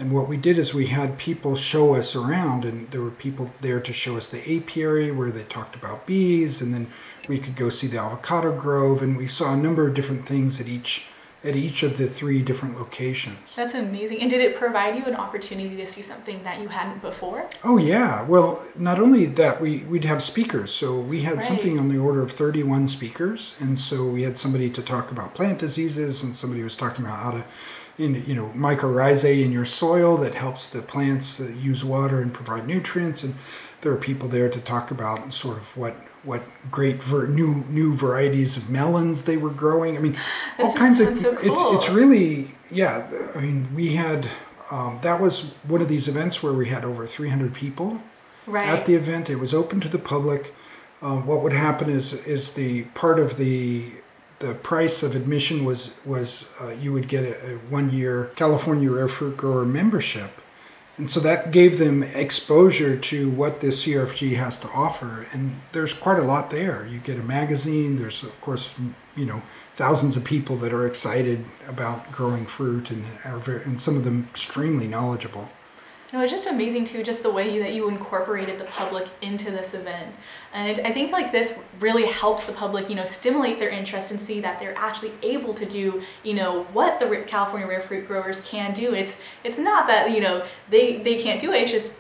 and 0.02 0.12
what 0.12 0.28
we 0.28 0.36
did 0.36 0.58
is 0.58 0.74
we 0.74 0.88
had 0.88 1.20
people 1.20 1.56
show 1.56 1.94
us 1.94 2.16
around, 2.16 2.66
and 2.66 2.90
there 2.90 3.02
were 3.02 3.12
people 3.12 3.54
there 3.62 3.80
to 3.80 3.94
show 3.94 4.18
us 4.18 4.28
the 4.28 4.40
apiary 4.40 5.12
where 5.12 5.30
they 5.30 5.44
talked 5.44 5.76
about 5.76 6.08
bees, 6.08 6.60
and 6.60 6.74
then 6.74 6.92
we 7.28 7.38
could 7.38 7.56
go 7.56 7.70
see 7.70 7.86
the 7.86 8.00
avocado 8.00 8.52
grove, 8.52 9.04
and 9.04 9.16
we 9.16 9.28
saw 9.28 9.54
a 9.54 9.58
number 9.58 9.88
of 9.88 9.94
different 9.94 10.28
things 10.28 10.60
at 10.60 10.68
each 10.68 11.04
at 11.44 11.56
each 11.56 11.82
of 11.82 11.98
the 11.98 12.08
three 12.08 12.42
different 12.42 12.78
locations. 12.78 13.56
That's 13.56 13.74
amazing. 13.74 14.22
And 14.22 14.30
did 14.30 14.42
it 14.42 14.56
provide 14.56 14.96
you 14.96 15.06
an 15.06 15.16
opportunity 15.16 15.76
to 15.76 15.88
see 15.88 16.04
something 16.04 16.44
that 16.44 16.60
you 16.60 16.68
hadn't 16.68 17.02
before? 17.02 17.50
Oh 17.64 17.78
yeah. 17.78 18.24
Well, 18.24 18.64
not 18.76 19.00
only 19.00 19.26
that, 19.28 19.62
we 19.62 19.80
we'd 19.84 20.06
have 20.06 20.24
speakers. 20.24 20.72
So 20.72 21.00
we 21.00 21.22
had 21.22 21.38
right. 21.38 21.44
something 21.44 21.78
on 21.78 21.90
the 21.90 22.00
order 22.00 22.24
of 22.24 22.32
31 22.32 22.88
speakers, 22.88 23.54
and 23.60 23.78
so 23.78 24.08
we 24.08 24.24
had 24.24 24.40
somebody 24.40 24.72
to 24.72 24.82
talk 24.82 25.12
about 25.12 25.36
plant 25.36 25.60
diseases, 25.60 26.24
and 26.24 26.36
somebody 26.36 26.64
was 26.64 26.76
talking 26.76 27.06
about 27.06 27.20
how 27.20 27.32
to 27.32 27.46
in, 28.02 28.26
you 28.26 28.36
know, 28.36 28.52
mycorrhizae 28.56 29.44
in 29.44 29.52
your 29.52 29.66
soil 29.66 30.18
that 30.18 30.36
helps 30.36 30.68
the 30.68 30.82
plants 30.82 31.40
uh, 31.40 31.46
use 31.46 31.84
water 31.84 32.22
and 32.22 32.34
provide 32.34 32.68
nutrients. 32.68 33.24
And 33.24 33.36
there 33.82 33.92
are 33.92 33.98
people 33.98 34.28
there 34.28 34.50
to 34.50 34.60
talk 34.60 34.92
about 34.92 35.34
sort 35.34 35.58
of 35.58 35.76
what 35.78 35.96
what 36.24 36.44
great 36.70 37.02
ver- 37.02 37.26
new 37.28 37.66
new 37.70 37.96
varieties 37.96 38.56
of 38.56 38.70
melons 38.70 39.24
they 39.24 39.38
were 39.38 39.50
growing. 39.50 39.98
I 39.98 40.00
mean, 40.00 40.18
all 40.60 40.74
kinds 40.74 41.00
of. 41.00 41.16
So 41.18 41.36
cool. 41.36 41.52
It's 41.52 41.86
it's 41.86 41.90
really 41.90 42.52
yeah. 42.70 43.08
I 43.36 43.40
mean, 43.40 43.74
we 43.74 43.96
had 43.96 44.28
um, 44.70 45.00
that 45.02 45.20
was 45.20 45.52
one 45.64 45.82
of 45.82 45.88
these 45.88 46.08
events 46.08 46.42
where 46.42 46.54
we 46.54 46.70
had 46.70 46.86
over 46.86 47.06
300 47.06 47.54
people 47.54 48.02
right. 48.48 48.68
at 48.68 48.86
the 48.86 48.96
event. 48.96 49.30
It 49.30 49.36
was 49.36 49.54
open 49.54 49.80
to 49.82 49.90
the 49.90 50.00
public. 50.00 50.54
Uh, 51.02 51.18
what 51.18 51.42
would 51.42 51.54
happen 51.54 51.90
is 51.90 52.14
is 52.14 52.52
the 52.52 52.84
part 52.94 53.20
of 53.20 53.38
the 53.38 53.92
the 54.42 54.56
price 54.56 55.04
of 55.04 55.16
admission 55.16 55.64
was 55.64 55.92
was 56.04 56.48
uh, 56.60 56.70
you 56.70 56.92
would 56.92 57.08
get 57.08 57.24
a, 57.24 57.54
a 57.54 57.58
one 57.70 57.92
year 57.92 58.32
California 58.36 58.92
Rare 58.92 59.08
Fruit 59.08 59.38
Grower 59.38 59.66
membership, 59.66 60.42
and 60.98 61.10
so 61.10 61.20
that 61.22 61.52
gave 61.52 61.78
them 61.78 62.04
exposure 62.04 62.98
to 62.98 63.30
what 63.30 63.62
the 63.62 63.68
CRFG 63.68 64.36
has 64.36 64.58
to 64.60 64.68
offer. 64.70 65.28
And 65.32 65.62
there's 65.72 65.94
quite 65.94 66.20
a 66.20 66.24
lot 66.24 66.50
there. 66.50 66.86
You 66.86 67.00
get 67.00 67.18
a 67.18 67.24
magazine. 67.24 67.98
There's 67.98 68.24
of 68.24 68.42
course 68.42 68.74
you 69.16 69.26
know 69.26 69.44
thousands 69.76 70.18
of 70.18 70.24
people 70.24 70.58
that 70.58 70.74
are 70.74 70.86
excited 70.86 71.46
about 71.68 72.12
growing 72.12 72.46
fruit 72.46 72.90
and 72.90 73.06
are 73.24 73.40
very, 73.40 73.64
and 73.64 73.80
some 73.80 73.96
of 73.96 74.04
them 74.04 74.28
extremely 74.30 74.88
knowledgeable. 74.88 75.50
No, 76.14 76.22
it's 76.22 76.32
just 76.32 76.46
amazing 76.46 76.84
too, 76.84 77.04
just 77.04 77.24
the 77.24 77.32
way 77.32 77.58
that 77.60 77.74
you 77.74 77.88
incorporated 77.88 78.58
the 78.58 78.66
public 78.66 79.08
into 79.22 79.50
this 79.50 79.74
event. 79.74 80.14
And 80.54 80.82
I 80.82 80.92
think 80.92 81.14
like 81.14 81.32
this 81.32 81.58
really 81.80 82.06
helps 82.06 82.44
the 82.44 82.52
public, 82.52 82.90
you 82.90 82.96
know, 82.96 83.06
stimulate 83.06 83.60
their 83.60 83.70
interest 83.70 84.12
and 84.12 84.20
see 84.20 84.42
that 84.42 84.60
they're 84.60 84.78
actually 84.78 85.14
able 85.24 85.54
to 85.54 85.66
do, 85.66 86.02
you 86.24 86.34
know, 86.34 86.64
what 86.74 87.00
the 87.00 87.24
California 87.26 87.66
rare 87.66 87.80
fruit 87.80 88.08
growers 88.08 88.42
can 88.42 88.74
do. 88.74 88.94
It's 88.94 89.18
it's 89.46 89.58
not 89.58 89.88
that 89.88 90.12
you 90.12 90.20
know 90.20 90.46
they 90.70 90.98
they 90.98 91.16
can't 91.16 91.40
do 91.40 91.54
it. 91.54 91.62
It's 91.62 91.72
just 91.72 91.96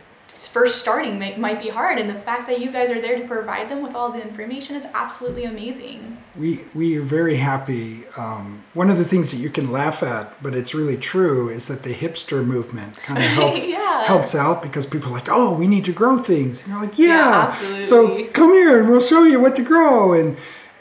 first 0.47 0.79
starting 0.79 1.19
might, 1.19 1.37
might 1.39 1.61
be 1.61 1.69
hard 1.69 1.99
and 1.99 2.09
the 2.09 2.15
fact 2.15 2.47
that 2.47 2.59
you 2.59 2.71
guys 2.71 2.89
are 2.89 3.01
there 3.01 3.17
to 3.17 3.27
provide 3.27 3.69
them 3.69 3.81
with 3.81 3.93
all 3.93 4.11
the 4.11 4.21
information 4.21 4.75
is 4.75 4.85
absolutely 4.93 5.43
amazing 5.45 6.17
we 6.35 6.61
we 6.73 6.97
are 6.97 7.03
very 7.03 7.35
happy 7.35 8.03
um, 8.17 8.63
one 8.73 8.89
of 8.89 8.97
the 8.97 9.05
things 9.05 9.31
that 9.31 9.37
you 9.37 9.49
can 9.49 9.71
laugh 9.71 10.01
at 10.01 10.41
but 10.41 10.55
it's 10.55 10.73
really 10.73 10.97
true 10.97 11.49
is 11.49 11.67
that 11.67 11.83
the 11.83 11.93
hipster 11.93 12.43
movement 12.43 12.95
kind 13.03 13.23
of 13.23 13.29
helps 13.29 13.67
yeah. 13.67 14.03
helps 14.03 14.33
out 14.33 14.61
because 14.61 14.85
people 14.85 15.09
are 15.09 15.13
like 15.13 15.29
oh 15.29 15.53
we 15.53 15.67
need 15.67 15.85
to 15.85 15.93
grow 15.93 16.17
things 16.17 16.63
and 16.63 16.71
you're 16.71 16.81
like 16.81 16.97
yeah, 16.97 17.07
yeah 17.07 17.47
absolutely. 17.47 17.83
so 17.83 18.27
come 18.29 18.51
here 18.53 18.79
and 18.79 18.89
we'll 18.89 19.01
show 19.01 19.23
you 19.23 19.39
what 19.39 19.55
to 19.55 19.61
grow 19.61 20.13
and 20.13 20.37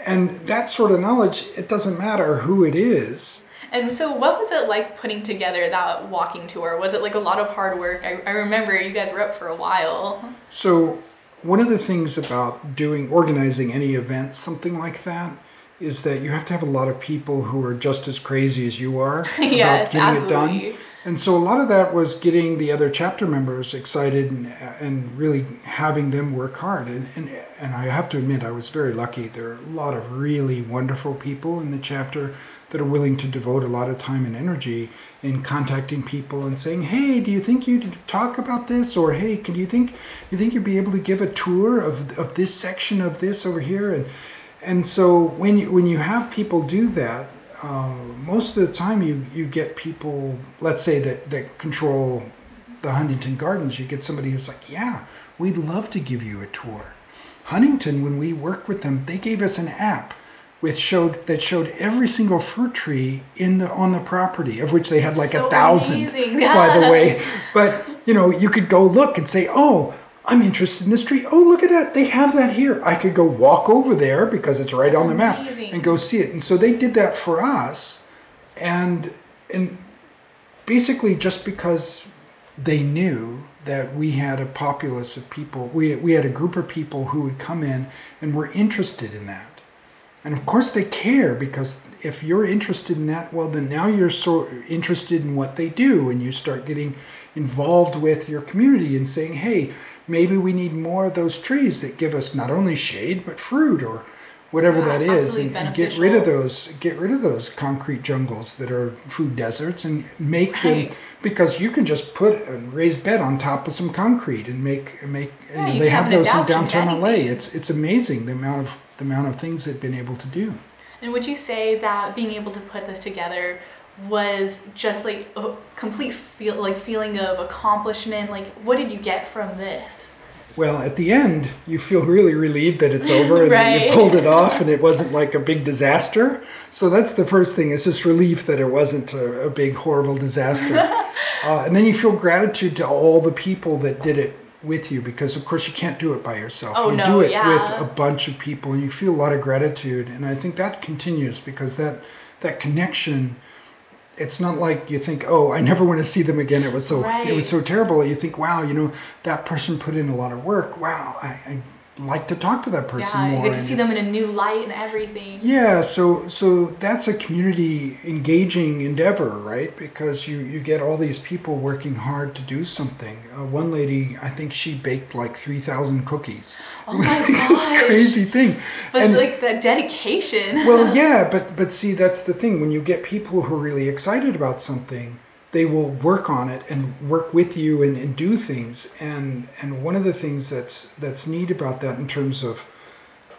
and 0.06 0.30
that 0.46 0.70
sort 0.70 0.90
of 0.90 1.00
knowledge 1.00 1.44
it 1.56 1.68
doesn't 1.68 1.98
matter 1.98 2.38
who 2.38 2.64
it 2.64 2.74
is 2.74 3.44
and 3.72 3.94
so, 3.94 4.12
what 4.12 4.38
was 4.38 4.50
it 4.50 4.68
like 4.68 4.98
putting 4.98 5.22
together 5.22 5.68
that 5.70 6.08
walking 6.08 6.46
tour? 6.46 6.76
Was 6.78 6.94
it 6.94 7.02
like 7.02 7.14
a 7.14 7.20
lot 7.20 7.38
of 7.38 7.48
hard 7.48 7.78
work? 7.78 8.02
I, 8.04 8.20
I 8.26 8.30
remember 8.30 8.74
you 8.74 8.92
guys 8.92 9.12
were 9.12 9.20
up 9.20 9.34
for 9.34 9.48
a 9.48 9.56
while. 9.56 10.34
So, 10.50 11.02
one 11.42 11.60
of 11.60 11.68
the 11.68 11.78
things 11.78 12.18
about 12.18 12.74
doing 12.74 13.10
organizing 13.10 13.72
any 13.72 13.94
event, 13.94 14.34
something 14.34 14.78
like 14.78 15.04
that, 15.04 15.36
is 15.80 16.02
that 16.02 16.20
you 16.20 16.30
have 16.30 16.44
to 16.46 16.52
have 16.52 16.62
a 16.62 16.66
lot 16.66 16.88
of 16.88 17.00
people 17.00 17.44
who 17.44 17.64
are 17.64 17.74
just 17.74 18.06
as 18.06 18.18
crazy 18.18 18.66
as 18.66 18.80
you 18.80 18.98
are 18.98 19.24
yes, 19.38 19.92
about 19.92 19.92
getting 19.92 20.00
absolutely. 20.00 20.66
it 20.66 20.70
done. 20.72 20.80
And 21.02 21.18
so 21.18 21.34
a 21.34 21.38
lot 21.38 21.60
of 21.60 21.68
that 21.70 21.94
was 21.94 22.14
getting 22.14 22.58
the 22.58 22.70
other 22.70 22.90
chapter 22.90 23.26
members 23.26 23.72
excited 23.72 24.30
and, 24.30 24.48
and 24.48 25.16
really 25.16 25.46
having 25.64 26.10
them 26.10 26.36
work 26.36 26.58
hard. 26.58 26.88
And, 26.88 27.08
and, 27.16 27.30
and 27.58 27.74
I 27.74 27.84
have 27.84 28.10
to 28.10 28.18
admit, 28.18 28.44
I 28.44 28.50
was 28.50 28.68
very 28.68 28.92
lucky. 28.92 29.28
There 29.28 29.48
are 29.48 29.56
a 29.56 29.70
lot 29.70 29.96
of 29.96 30.12
really 30.12 30.60
wonderful 30.60 31.14
people 31.14 31.58
in 31.60 31.70
the 31.70 31.78
chapter 31.78 32.34
that 32.70 32.80
are 32.80 32.84
willing 32.84 33.16
to 33.18 33.28
devote 33.28 33.62
a 33.62 33.68
lot 33.68 33.90
of 33.90 33.98
time 33.98 34.24
and 34.24 34.36
energy 34.36 34.88
in 35.22 35.42
contacting 35.42 36.02
people 36.02 36.46
and 36.46 36.58
saying, 36.58 36.82
"Hey, 36.82 37.20
do 37.20 37.30
you 37.30 37.40
think 37.40 37.66
you'd 37.66 37.96
talk 38.06 38.38
about 38.38 38.68
this?" 38.68 38.96
Or, 38.96 39.12
"Hey, 39.12 39.36
can 39.36 39.54
you 39.54 39.66
think 39.66 39.94
you 40.30 40.38
think 40.38 40.54
you'd 40.54 40.64
be 40.64 40.78
able 40.78 40.92
to 40.92 40.98
give 40.98 41.20
a 41.20 41.28
tour 41.28 41.80
of 41.80 42.18
of 42.18 42.34
this 42.34 42.54
section 42.54 43.00
of 43.00 43.18
this 43.18 43.44
over 43.44 43.60
here?" 43.60 43.92
And 43.92 44.06
and 44.62 44.86
so 44.86 45.20
when 45.20 45.58
you 45.58 45.70
when 45.70 45.86
you 45.86 45.98
have 45.98 46.30
people 46.30 46.62
do 46.62 46.88
that, 46.88 47.30
um, 47.62 48.24
most 48.24 48.56
of 48.56 48.66
the 48.66 48.72
time 48.72 49.02
you 49.02 49.26
you 49.34 49.46
get 49.46 49.76
people, 49.76 50.38
let's 50.60 50.82
say 50.82 50.98
that 51.00 51.30
that 51.30 51.58
control 51.58 52.24
the 52.82 52.92
Huntington 52.92 53.36
Gardens. 53.36 53.78
You 53.78 53.86
get 53.86 54.02
somebody 54.02 54.30
who's 54.30 54.48
like, 54.48 54.70
"Yeah, 54.70 55.04
we'd 55.38 55.56
love 55.56 55.90
to 55.90 56.00
give 56.00 56.22
you 56.22 56.40
a 56.40 56.46
tour." 56.46 56.94
Huntington, 57.44 58.02
when 58.02 58.16
we 58.16 58.32
worked 58.32 58.68
with 58.68 58.82
them, 58.82 59.04
they 59.06 59.18
gave 59.18 59.42
us 59.42 59.58
an 59.58 59.68
app 59.68 60.14
with 60.60 60.76
showed 60.76 61.26
that 61.26 61.40
showed 61.40 61.68
every 61.78 62.08
single 62.08 62.38
fruit 62.38 62.74
tree 62.74 63.22
in 63.36 63.58
the 63.58 63.70
on 63.70 63.92
the 63.92 64.00
property, 64.00 64.60
of 64.60 64.72
which 64.72 64.88
they 64.88 65.00
had 65.00 65.16
like 65.16 65.30
so 65.30 65.46
a 65.46 65.50
thousand, 65.50 66.06
by 66.12 66.78
the 66.78 66.88
way. 66.90 67.20
But 67.54 67.88
you 68.06 68.14
know, 68.14 68.30
you 68.30 68.50
could 68.50 68.68
go 68.68 68.84
look 68.84 69.18
and 69.18 69.28
say, 69.28 69.48
"Oh, 69.50 69.94
I'm 70.24 70.42
interested 70.42 70.84
in 70.84 70.90
this 70.90 71.02
tree. 71.02 71.26
Oh, 71.30 71.38
look 71.38 71.62
at 71.62 71.70
that. 71.70 71.94
They 71.94 72.04
have 72.04 72.34
that 72.36 72.52
here. 72.52 72.82
I 72.84 72.94
could 72.94 73.14
go 73.14 73.24
walk 73.24 73.68
over 73.68 73.94
there 73.94 74.26
because 74.26 74.60
it's 74.60 74.72
right 74.72 74.92
That's 74.92 75.02
on 75.02 75.08
the 75.08 75.14
map 75.14 75.38
and 75.38 75.82
go 75.82 75.96
see 75.96 76.18
it. 76.18 76.30
And 76.30 76.42
so 76.42 76.56
they 76.56 76.72
did 76.72 76.94
that 76.94 77.16
for 77.16 77.42
us. 77.42 78.00
And 78.56 79.14
and 79.52 79.78
basically 80.66 81.16
just 81.16 81.44
because 81.44 82.06
they 82.56 82.82
knew 82.82 83.42
that 83.64 83.94
we 83.96 84.12
had 84.12 84.40
a 84.40 84.46
populace 84.46 85.16
of 85.16 85.28
people, 85.30 85.68
we, 85.68 85.96
we 85.96 86.12
had 86.12 86.24
a 86.24 86.30
group 86.30 86.56
of 86.56 86.68
people 86.68 87.06
who 87.06 87.22
would 87.22 87.38
come 87.38 87.62
in 87.62 87.88
and 88.20 88.34
were 88.34 88.50
interested 88.52 89.12
in 89.12 89.26
that. 89.26 89.59
And 90.22 90.34
of 90.34 90.44
course, 90.44 90.70
they 90.70 90.84
care 90.84 91.34
because 91.34 91.80
if 92.02 92.22
you're 92.22 92.44
interested 92.44 92.96
in 92.98 93.06
that, 93.06 93.32
well, 93.32 93.48
then 93.48 93.68
now 93.68 93.86
you're 93.86 94.10
so 94.10 94.48
interested 94.68 95.22
in 95.22 95.34
what 95.34 95.56
they 95.56 95.68
do, 95.70 96.10
and 96.10 96.22
you 96.22 96.30
start 96.30 96.66
getting 96.66 96.94
involved 97.34 97.96
with 97.96 98.28
your 98.28 98.42
community 98.42 98.96
and 98.96 99.08
saying, 99.08 99.34
hey, 99.34 99.72
maybe 100.06 100.36
we 100.36 100.52
need 100.52 100.74
more 100.74 101.06
of 101.06 101.14
those 101.14 101.38
trees 101.38 101.80
that 101.80 101.96
give 101.96 102.14
us 102.14 102.34
not 102.34 102.50
only 102.50 102.74
shade 102.74 103.24
but 103.24 103.40
fruit 103.40 103.82
or 103.82 104.04
whatever 104.50 104.80
yeah, 104.80 104.98
that 104.98 105.02
is 105.02 105.36
and, 105.36 105.56
and, 105.56 105.74
get 105.74 105.96
rid 105.96 106.14
of 106.14 106.24
those 106.24 106.68
get 106.80 106.98
rid 106.98 107.10
of 107.10 107.22
those 107.22 107.48
concrete 107.50 108.02
jungles 108.02 108.54
that 108.54 108.70
are 108.70 108.90
food 108.96 109.36
deserts 109.36 109.84
and 109.84 110.04
make 110.18 110.64
right. 110.64 110.90
them 110.90 110.98
because 111.22 111.60
you 111.60 111.70
can 111.70 111.86
just 111.86 112.14
put 112.14 112.34
a 112.48 112.56
raised 112.56 113.04
bed 113.04 113.20
on 113.20 113.38
top 113.38 113.68
of 113.68 113.74
some 113.74 113.92
concrete 113.92 114.48
and 114.48 114.62
make 114.62 115.06
make 115.06 115.32
yeah, 115.52 115.66
you 115.66 115.74
know, 115.74 115.78
they 115.78 115.90
have 115.90 116.10
those 116.10 116.26
in 116.26 116.46
downtown 116.46 117.00
LA 117.00 117.10
it's 117.10 117.54
it's 117.54 117.70
amazing 117.70 118.26
the 118.26 118.32
amount 118.32 118.60
of 118.60 118.76
the 119.00 119.04
amount 119.04 119.28
of 119.28 119.36
things 119.36 119.64
they've 119.64 119.80
been 119.80 119.94
able 119.94 120.16
to 120.16 120.26
do. 120.28 120.54
And 121.02 121.12
would 121.12 121.26
you 121.26 121.34
say 121.34 121.78
that 121.78 122.14
being 122.14 122.32
able 122.32 122.52
to 122.52 122.60
put 122.60 122.86
this 122.86 122.98
together 122.98 123.58
was 124.08 124.60
just 124.74 125.04
like 125.04 125.28
a 125.36 125.54
complete 125.74 126.12
feel 126.12 126.60
like 126.60 126.76
feeling 126.76 127.18
of 127.18 127.38
accomplishment? 127.38 128.30
Like 128.30 128.48
what 128.62 128.76
did 128.76 128.92
you 128.92 128.98
get 128.98 129.26
from 129.26 129.56
this 129.56 130.09
well, 130.60 130.82
at 130.82 130.96
the 130.96 131.10
end, 131.10 131.50
you 131.66 131.78
feel 131.78 132.04
really 132.04 132.34
relieved 132.34 132.80
that 132.80 132.92
it's 132.92 133.08
over 133.08 133.44
and 133.44 133.50
right. 133.50 133.78
that 133.78 133.88
you 133.88 133.94
pulled 133.94 134.14
it 134.14 134.26
off 134.26 134.60
and 134.60 134.68
it 134.68 134.82
wasn't 134.82 135.10
like 135.10 135.34
a 135.34 135.38
big 135.38 135.64
disaster. 135.64 136.44
So 136.68 136.90
that's 136.90 137.14
the 137.14 137.24
first 137.24 137.56
thing. 137.56 137.70
It's 137.70 137.84
just 137.84 138.04
relief 138.04 138.44
that 138.44 138.60
it 138.60 138.66
wasn't 138.66 139.14
a, 139.14 139.46
a 139.46 139.50
big, 139.50 139.72
horrible 139.72 140.18
disaster. 140.18 140.76
uh, 141.44 141.64
and 141.64 141.74
then 141.74 141.86
you 141.86 141.94
feel 141.94 142.12
gratitude 142.12 142.76
to 142.76 142.86
all 142.86 143.22
the 143.22 143.32
people 143.32 143.78
that 143.78 144.02
did 144.02 144.18
it 144.18 144.36
with 144.62 144.92
you 144.92 145.00
because, 145.00 145.34
of 145.34 145.46
course, 145.46 145.66
you 145.66 145.72
can't 145.72 145.98
do 145.98 146.12
it 146.12 146.22
by 146.22 146.36
yourself. 146.36 146.74
Oh, 146.78 146.90
you 146.90 146.98
no, 146.98 147.06
do 147.06 147.20
it 147.20 147.30
yeah. 147.30 147.48
with 147.48 147.80
a 147.80 147.90
bunch 147.94 148.28
of 148.28 148.38
people 148.38 148.74
and 148.74 148.82
you 148.82 148.90
feel 148.90 149.14
a 149.14 149.16
lot 149.16 149.32
of 149.32 149.40
gratitude. 149.40 150.10
And 150.10 150.26
I 150.26 150.34
think 150.34 150.56
that 150.56 150.82
continues 150.82 151.40
because 151.40 151.78
that, 151.78 152.02
that 152.40 152.60
connection– 152.60 153.36
it's 154.20 154.38
not 154.38 154.58
like 154.58 154.90
you 154.90 154.98
think, 154.98 155.24
oh, 155.26 155.50
I 155.50 155.62
never 155.62 155.82
want 155.82 155.98
to 155.98 156.04
see 156.04 156.22
them 156.22 156.38
again. 156.38 156.62
It 156.62 156.72
was 156.72 156.86
so 156.86 157.00
right. 157.00 157.26
it 157.26 157.32
was 157.32 157.48
so 157.48 157.62
terrible. 157.62 158.04
You 158.04 158.14
think, 158.14 158.36
wow, 158.36 158.62
you 158.62 158.74
know, 158.74 158.92
that 159.22 159.46
person 159.46 159.78
put 159.78 159.96
in 159.96 160.10
a 160.10 160.14
lot 160.14 160.30
of 160.30 160.44
work. 160.44 160.78
Wow, 160.78 161.16
I, 161.22 161.28
I 161.28 161.62
like 162.06 162.28
to 162.28 162.36
talk 162.36 162.64
to 162.64 162.70
that 162.70 162.88
person 162.88 163.20
yeah, 163.20 163.30
more. 163.30 163.38
You 163.38 163.50
get 163.50 163.54
to 163.54 163.62
see 163.62 163.74
them 163.74 163.90
in 163.90 163.96
a 163.96 164.10
new 164.10 164.26
light 164.26 164.62
and 164.62 164.72
everything. 164.72 165.40
Yeah, 165.42 165.82
so 165.82 166.28
so 166.28 166.66
that's 166.66 167.08
a 167.08 167.14
community 167.14 167.98
engaging 168.04 168.80
endeavor, 168.80 169.30
right? 169.38 169.76
Because 169.76 170.26
you 170.26 170.38
you 170.38 170.60
get 170.60 170.80
all 170.80 170.96
these 170.96 171.18
people 171.18 171.56
working 171.56 171.94
hard 171.94 172.34
to 172.36 172.42
do 172.42 172.64
something. 172.64 173.18
Uh, 173.36 173.44
one 173.44 173.70
lady, 173.70 174.16
I 174.20 174.30
think 174.30 174.52
she 174.52 174.74
baked 174.74 175.14
like 175.14 175.36
three 175.36 175.60
thousand 175.60 176.06
cookies. 176.06 176.56
Oh 176.86 176.94
it 176.94 176.98
was 176.98 177.06
my 177.06 177.18
like 177.38 177.48
this 177.48 177.66
crazy 177.66 178.24
thing. 178.24 178.56
But 178.92 179.02
and, 179.02 179.16
like 179.16 179.40
the 179.40 179.58
dedication. 179.60 180.66
well, 180.66 180.94
yeah, 181.02 181.28
but 181.30 181.56
but 181.56 181.72
see, 181.72 181.92
that's 181.92 182.22
the 182.22 182.34
thing. 182.34 182.60
When 182.60 182.70
you 182.70 182.80
get 182.82 183.02
people 183.02 183.42
who 183.42 183.54
are 183.54 183.58
really 183.58 183.88
excited 183.88 184.34
about 184.34 184.60
something 184.60 185.18
they 185.52 185.64
will 185.64 185.88
work 185.88 186.30
on 186.30 186.48
it 186.48 186.62
and 186.68 187.08
work 187.08 187.34
with 187.34 187.56
you 187.56 187.82
and, 187.82 187.96
and 187.96 188.16
do 188.16 188.36
things. 188.36 188.88
And 189.00 189.48
and 189.60 189.82
one 189.82 189.96
of 189.96 190.04
the 190.04 190.12
things 190.12 190.50
that's 190.50 190.88
that's 190.98 191.26
neat 191.26 191.50
about 191.50 191.80
that 191.80 191.98
in 191.98 192.06
terms 192.06 192.42
of 192.42 192.66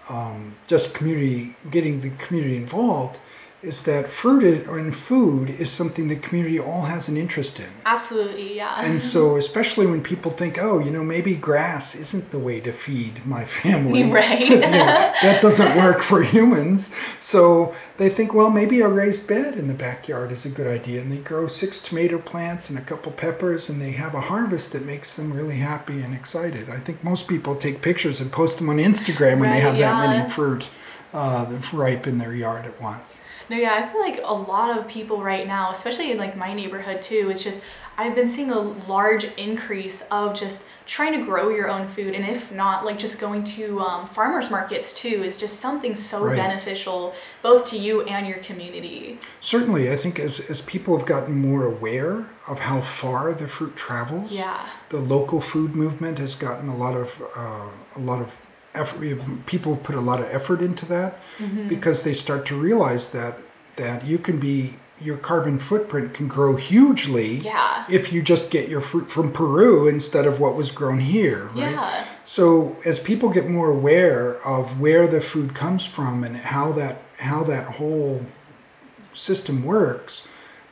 um, 0.09 0.55
just 0.67 0.93
community 0.93 1.55
getting 1.69 2.01
the 2.01 2.09
community 2.11 2.57
involved 2.57 3.19
is 3.63 3.83
that 3.83 4.11
fruit 4.11 4.43
and 4.43 4.95
food 4.95 5.49
is 5.49 5.71
something 5.71 6.07
the 6.07 6.15
community 6.15 6.59
all 6.59 6.83
has 6.83 7.07
an 7.07 7.15
interest 7.15 7.59
in. 7.59 7.69
Absolutely, 7.85 8.55
yeah. 8.55 8.81
And 8.81 8.99
so, 8.99 9.35
especially 9.35 9.85
when 9.85 10.01
people 10.01 10.31
think, 10.31 10.57
oh, 10.59 10.79
you 10.79 10.89
know, 10.89 11.03
maybe 11.03 11.35
grass 11.35 11.93
isn't 11.93 12.31
the 12.31 12.39
way 12.39 12.59
to 12.61 12.73
feed 12.73 13.23
my 13.25 13.45
family. 13.61 14.01
Right. 14.11 14.41
you 14.49 14.57
know, 14.57 14.67
that 14.67 15.41
doesn't 15.41 15.77
work 15.77 16.01
for 16.01 16.21
humans. 16.21 16.89
So 17.19 17.73
they 17.97 18.09
think, 18.09 18.33
well, 18.33 18.49
maybe 18.49 18.81
a 18.81 18.87
raised 18.87 19.27
bed 19.27 19.55
in 19.55 19.67
the 19.67 19.73
backyard 19.73 20.31
is 20.31 20.43
a 20.43 20.49
good 20.49 20.67
idea. 20.67 21.01
And 21.01 21.11
they 21.11 21.17
grow 21.17 21.47
six 21.47 21.79
tomato 21.79 22.17
plants 22.17 22.69
and 22.69 22.77
a 22.77 22.81
couple 22.81 23.11
peppers, 23.11 23.69
and 23.69 23.79
they 23.79 23.91
have 23.91 24.15
a 24.15 24.21
harvest 24.21 24.73
that 24.73 24.85
makes 24.85 25.13
them 25.13 25.31
really 25.31 25.57
happy 25.57 26.01
and 26.01 26.13
excited. 26.13 26.69
I 26.69 26.79
think 26.79 27.03
most 27.03 27.27
people 27.27 27.55
take 27.55 27.81
pictures 27.81 28.19
and 28.19 28.31
post 28.31 28.57
them 28.57 28.69
on 28.69 28.77
Instagram 28.77 29.39
when 29.39 29.43
right, 29.43 29.51
they 29.51 29.59
have 29.61 29.77
yeah. 29.77 29.91
that 29.91 30.09
many 30.09 30.29
fruit 30.29 30.69
uh, 31.13 31.59
ripe 31.73 32.07
in 32.07 32.17
their 32.17 32.33
yard 32.33 32.65
at 32.65 32.81
once. 32.81 33.21
No, 33.49 33.57
yeah, 33.57 33.73
I 33.75 33.91
feel 33.91 33.99
like 33.99 34.21
a 34.23 34.33
lot 34.33 34.77
of 34.77 34.87
people 34.87 35.21
right 35.21 35.45
now, 35.45 35.71
especially 35.71 36.11
in 36.11 36.17
like 36.17 36.37
my 36.37 36.53
neighborhood 36.53 37.01
too, 37.01 37.29
it's 37.29 37.43
just 37.43 37.61
I've 37.97 38.15
been 38.15 38.27
seeing 38.27 38.49
a 38.49 38.59
large 38.59 39.25
increase 39.35 40.01
of 40.09 40.33
just 40.33 40.63
trying 40.85 41.19
to 41.19 41.25
grow 41.25 41.49
your 41.49 41.69
own 41.69 41.87
food, 41.87 42.15
and 42.15 42.25
if 42.25 42.51
not, 42.51 42.85
like 42.85 42.97
just 42.97 43.19
going 43.19 43.43
to 43.43 43.81
um, 43.81 44.07
farmers 44.07 44.49
markets 44.49 44.93
too 44.93 45.23
is 45.23 45.37
just 45.37 45.59
something 45.59 45.93
so 45.95 46.23
right. 46.23 46.37
beneficial 46.37 47.13
both 47.41 47.65
to 47.65 47.77
you 47.77 48.01
and 48.03 48.25
your 48.25 48.39
community. 48.39 49.19
Certainly, 49.41 49.91
I 49.91 49.97
think 49.97 50.17
as 50.17 50.39
as 50.39 50.61
people 50.61 50.97
have 50.97 51.05
gotten 51.05 51.35
more 51.35 51.65
aware 51.65 52.27
of 52.47 52.59
how 52.59 52.81
far 52.81 53.33
the 53.33 53.47
fruit 53.47 53.75
travels, 53.75 54.31
yeah, 54.31 54.65
the 54.89 54.99
local 54.99 55.41
food 55.41 55.75
movement 55.75 56.19
has 56.19 56.35
gotten 56.35 56.69
a 56.69 56.75
lot 56.75 56.95
of 56.95 57.21
uh, 57.35 57.69
a 57.95 57.99
lot 57.99 58.21
of 58.21 58.33
effort, 58.73 59.45
people 59.45 59.75
put 59.75 59.95
a 59.95 60.01
lot 60.01 60.19
of 60.19 60.27
effort 60.27 60.61
into 60.61 60.85
that 60.87 61.19
mm-hmm. 61.37 61.67
because 61.67 62.03
they 62.03 62.13
start 62.13 62.45
to 62.47 62.55
realize 62.55 63.09
that 63.09 63.37
that 63.77 64.05
you 64.05 64.17
can 64.17 64.39
be 64.39 64.75
your 64.99 65.17
carbon 65.17 65.57
footprint 65.57 66.13
can 66.13 66.27
grow 66.27 66.55
hugely 66.55 67.37
Yeah. 67.37 67.85
if 67.89 68.13
you 68.13 68.21
just 68.21 68.51
get 68.51 68.69
your 68.69 68.81
fruit 68.81 69.09
from 69.09 69.31
Peru 69.31 69.87
instead 69.87 70.27
of 70.27 70.39
what 70.39 70.55
was 70.55 70.69
grown 70.69 70.99
here, 70.99 71.45
right? 71.55 71.71
Yeah. 71.71 72.05
So 72.23 72.77
as 72.85 72.99
people 72.99 73.29
get 73.29 73.49
more 73.49 73.69
aware 73.69 74.39
of 74.45 74.79
where 74.79 75.07
the 75.07 75.19
food 75.19 75.55
comes 75.55 75.85
from 75.85 76.23
and 76.23 76.37
how 76.37 76.71
that 76.73 77.01
how 77.17 77.43
that 77.43 77.75
whole 77.75 78.25
system 79.13 79.63
works, 79.63 80.23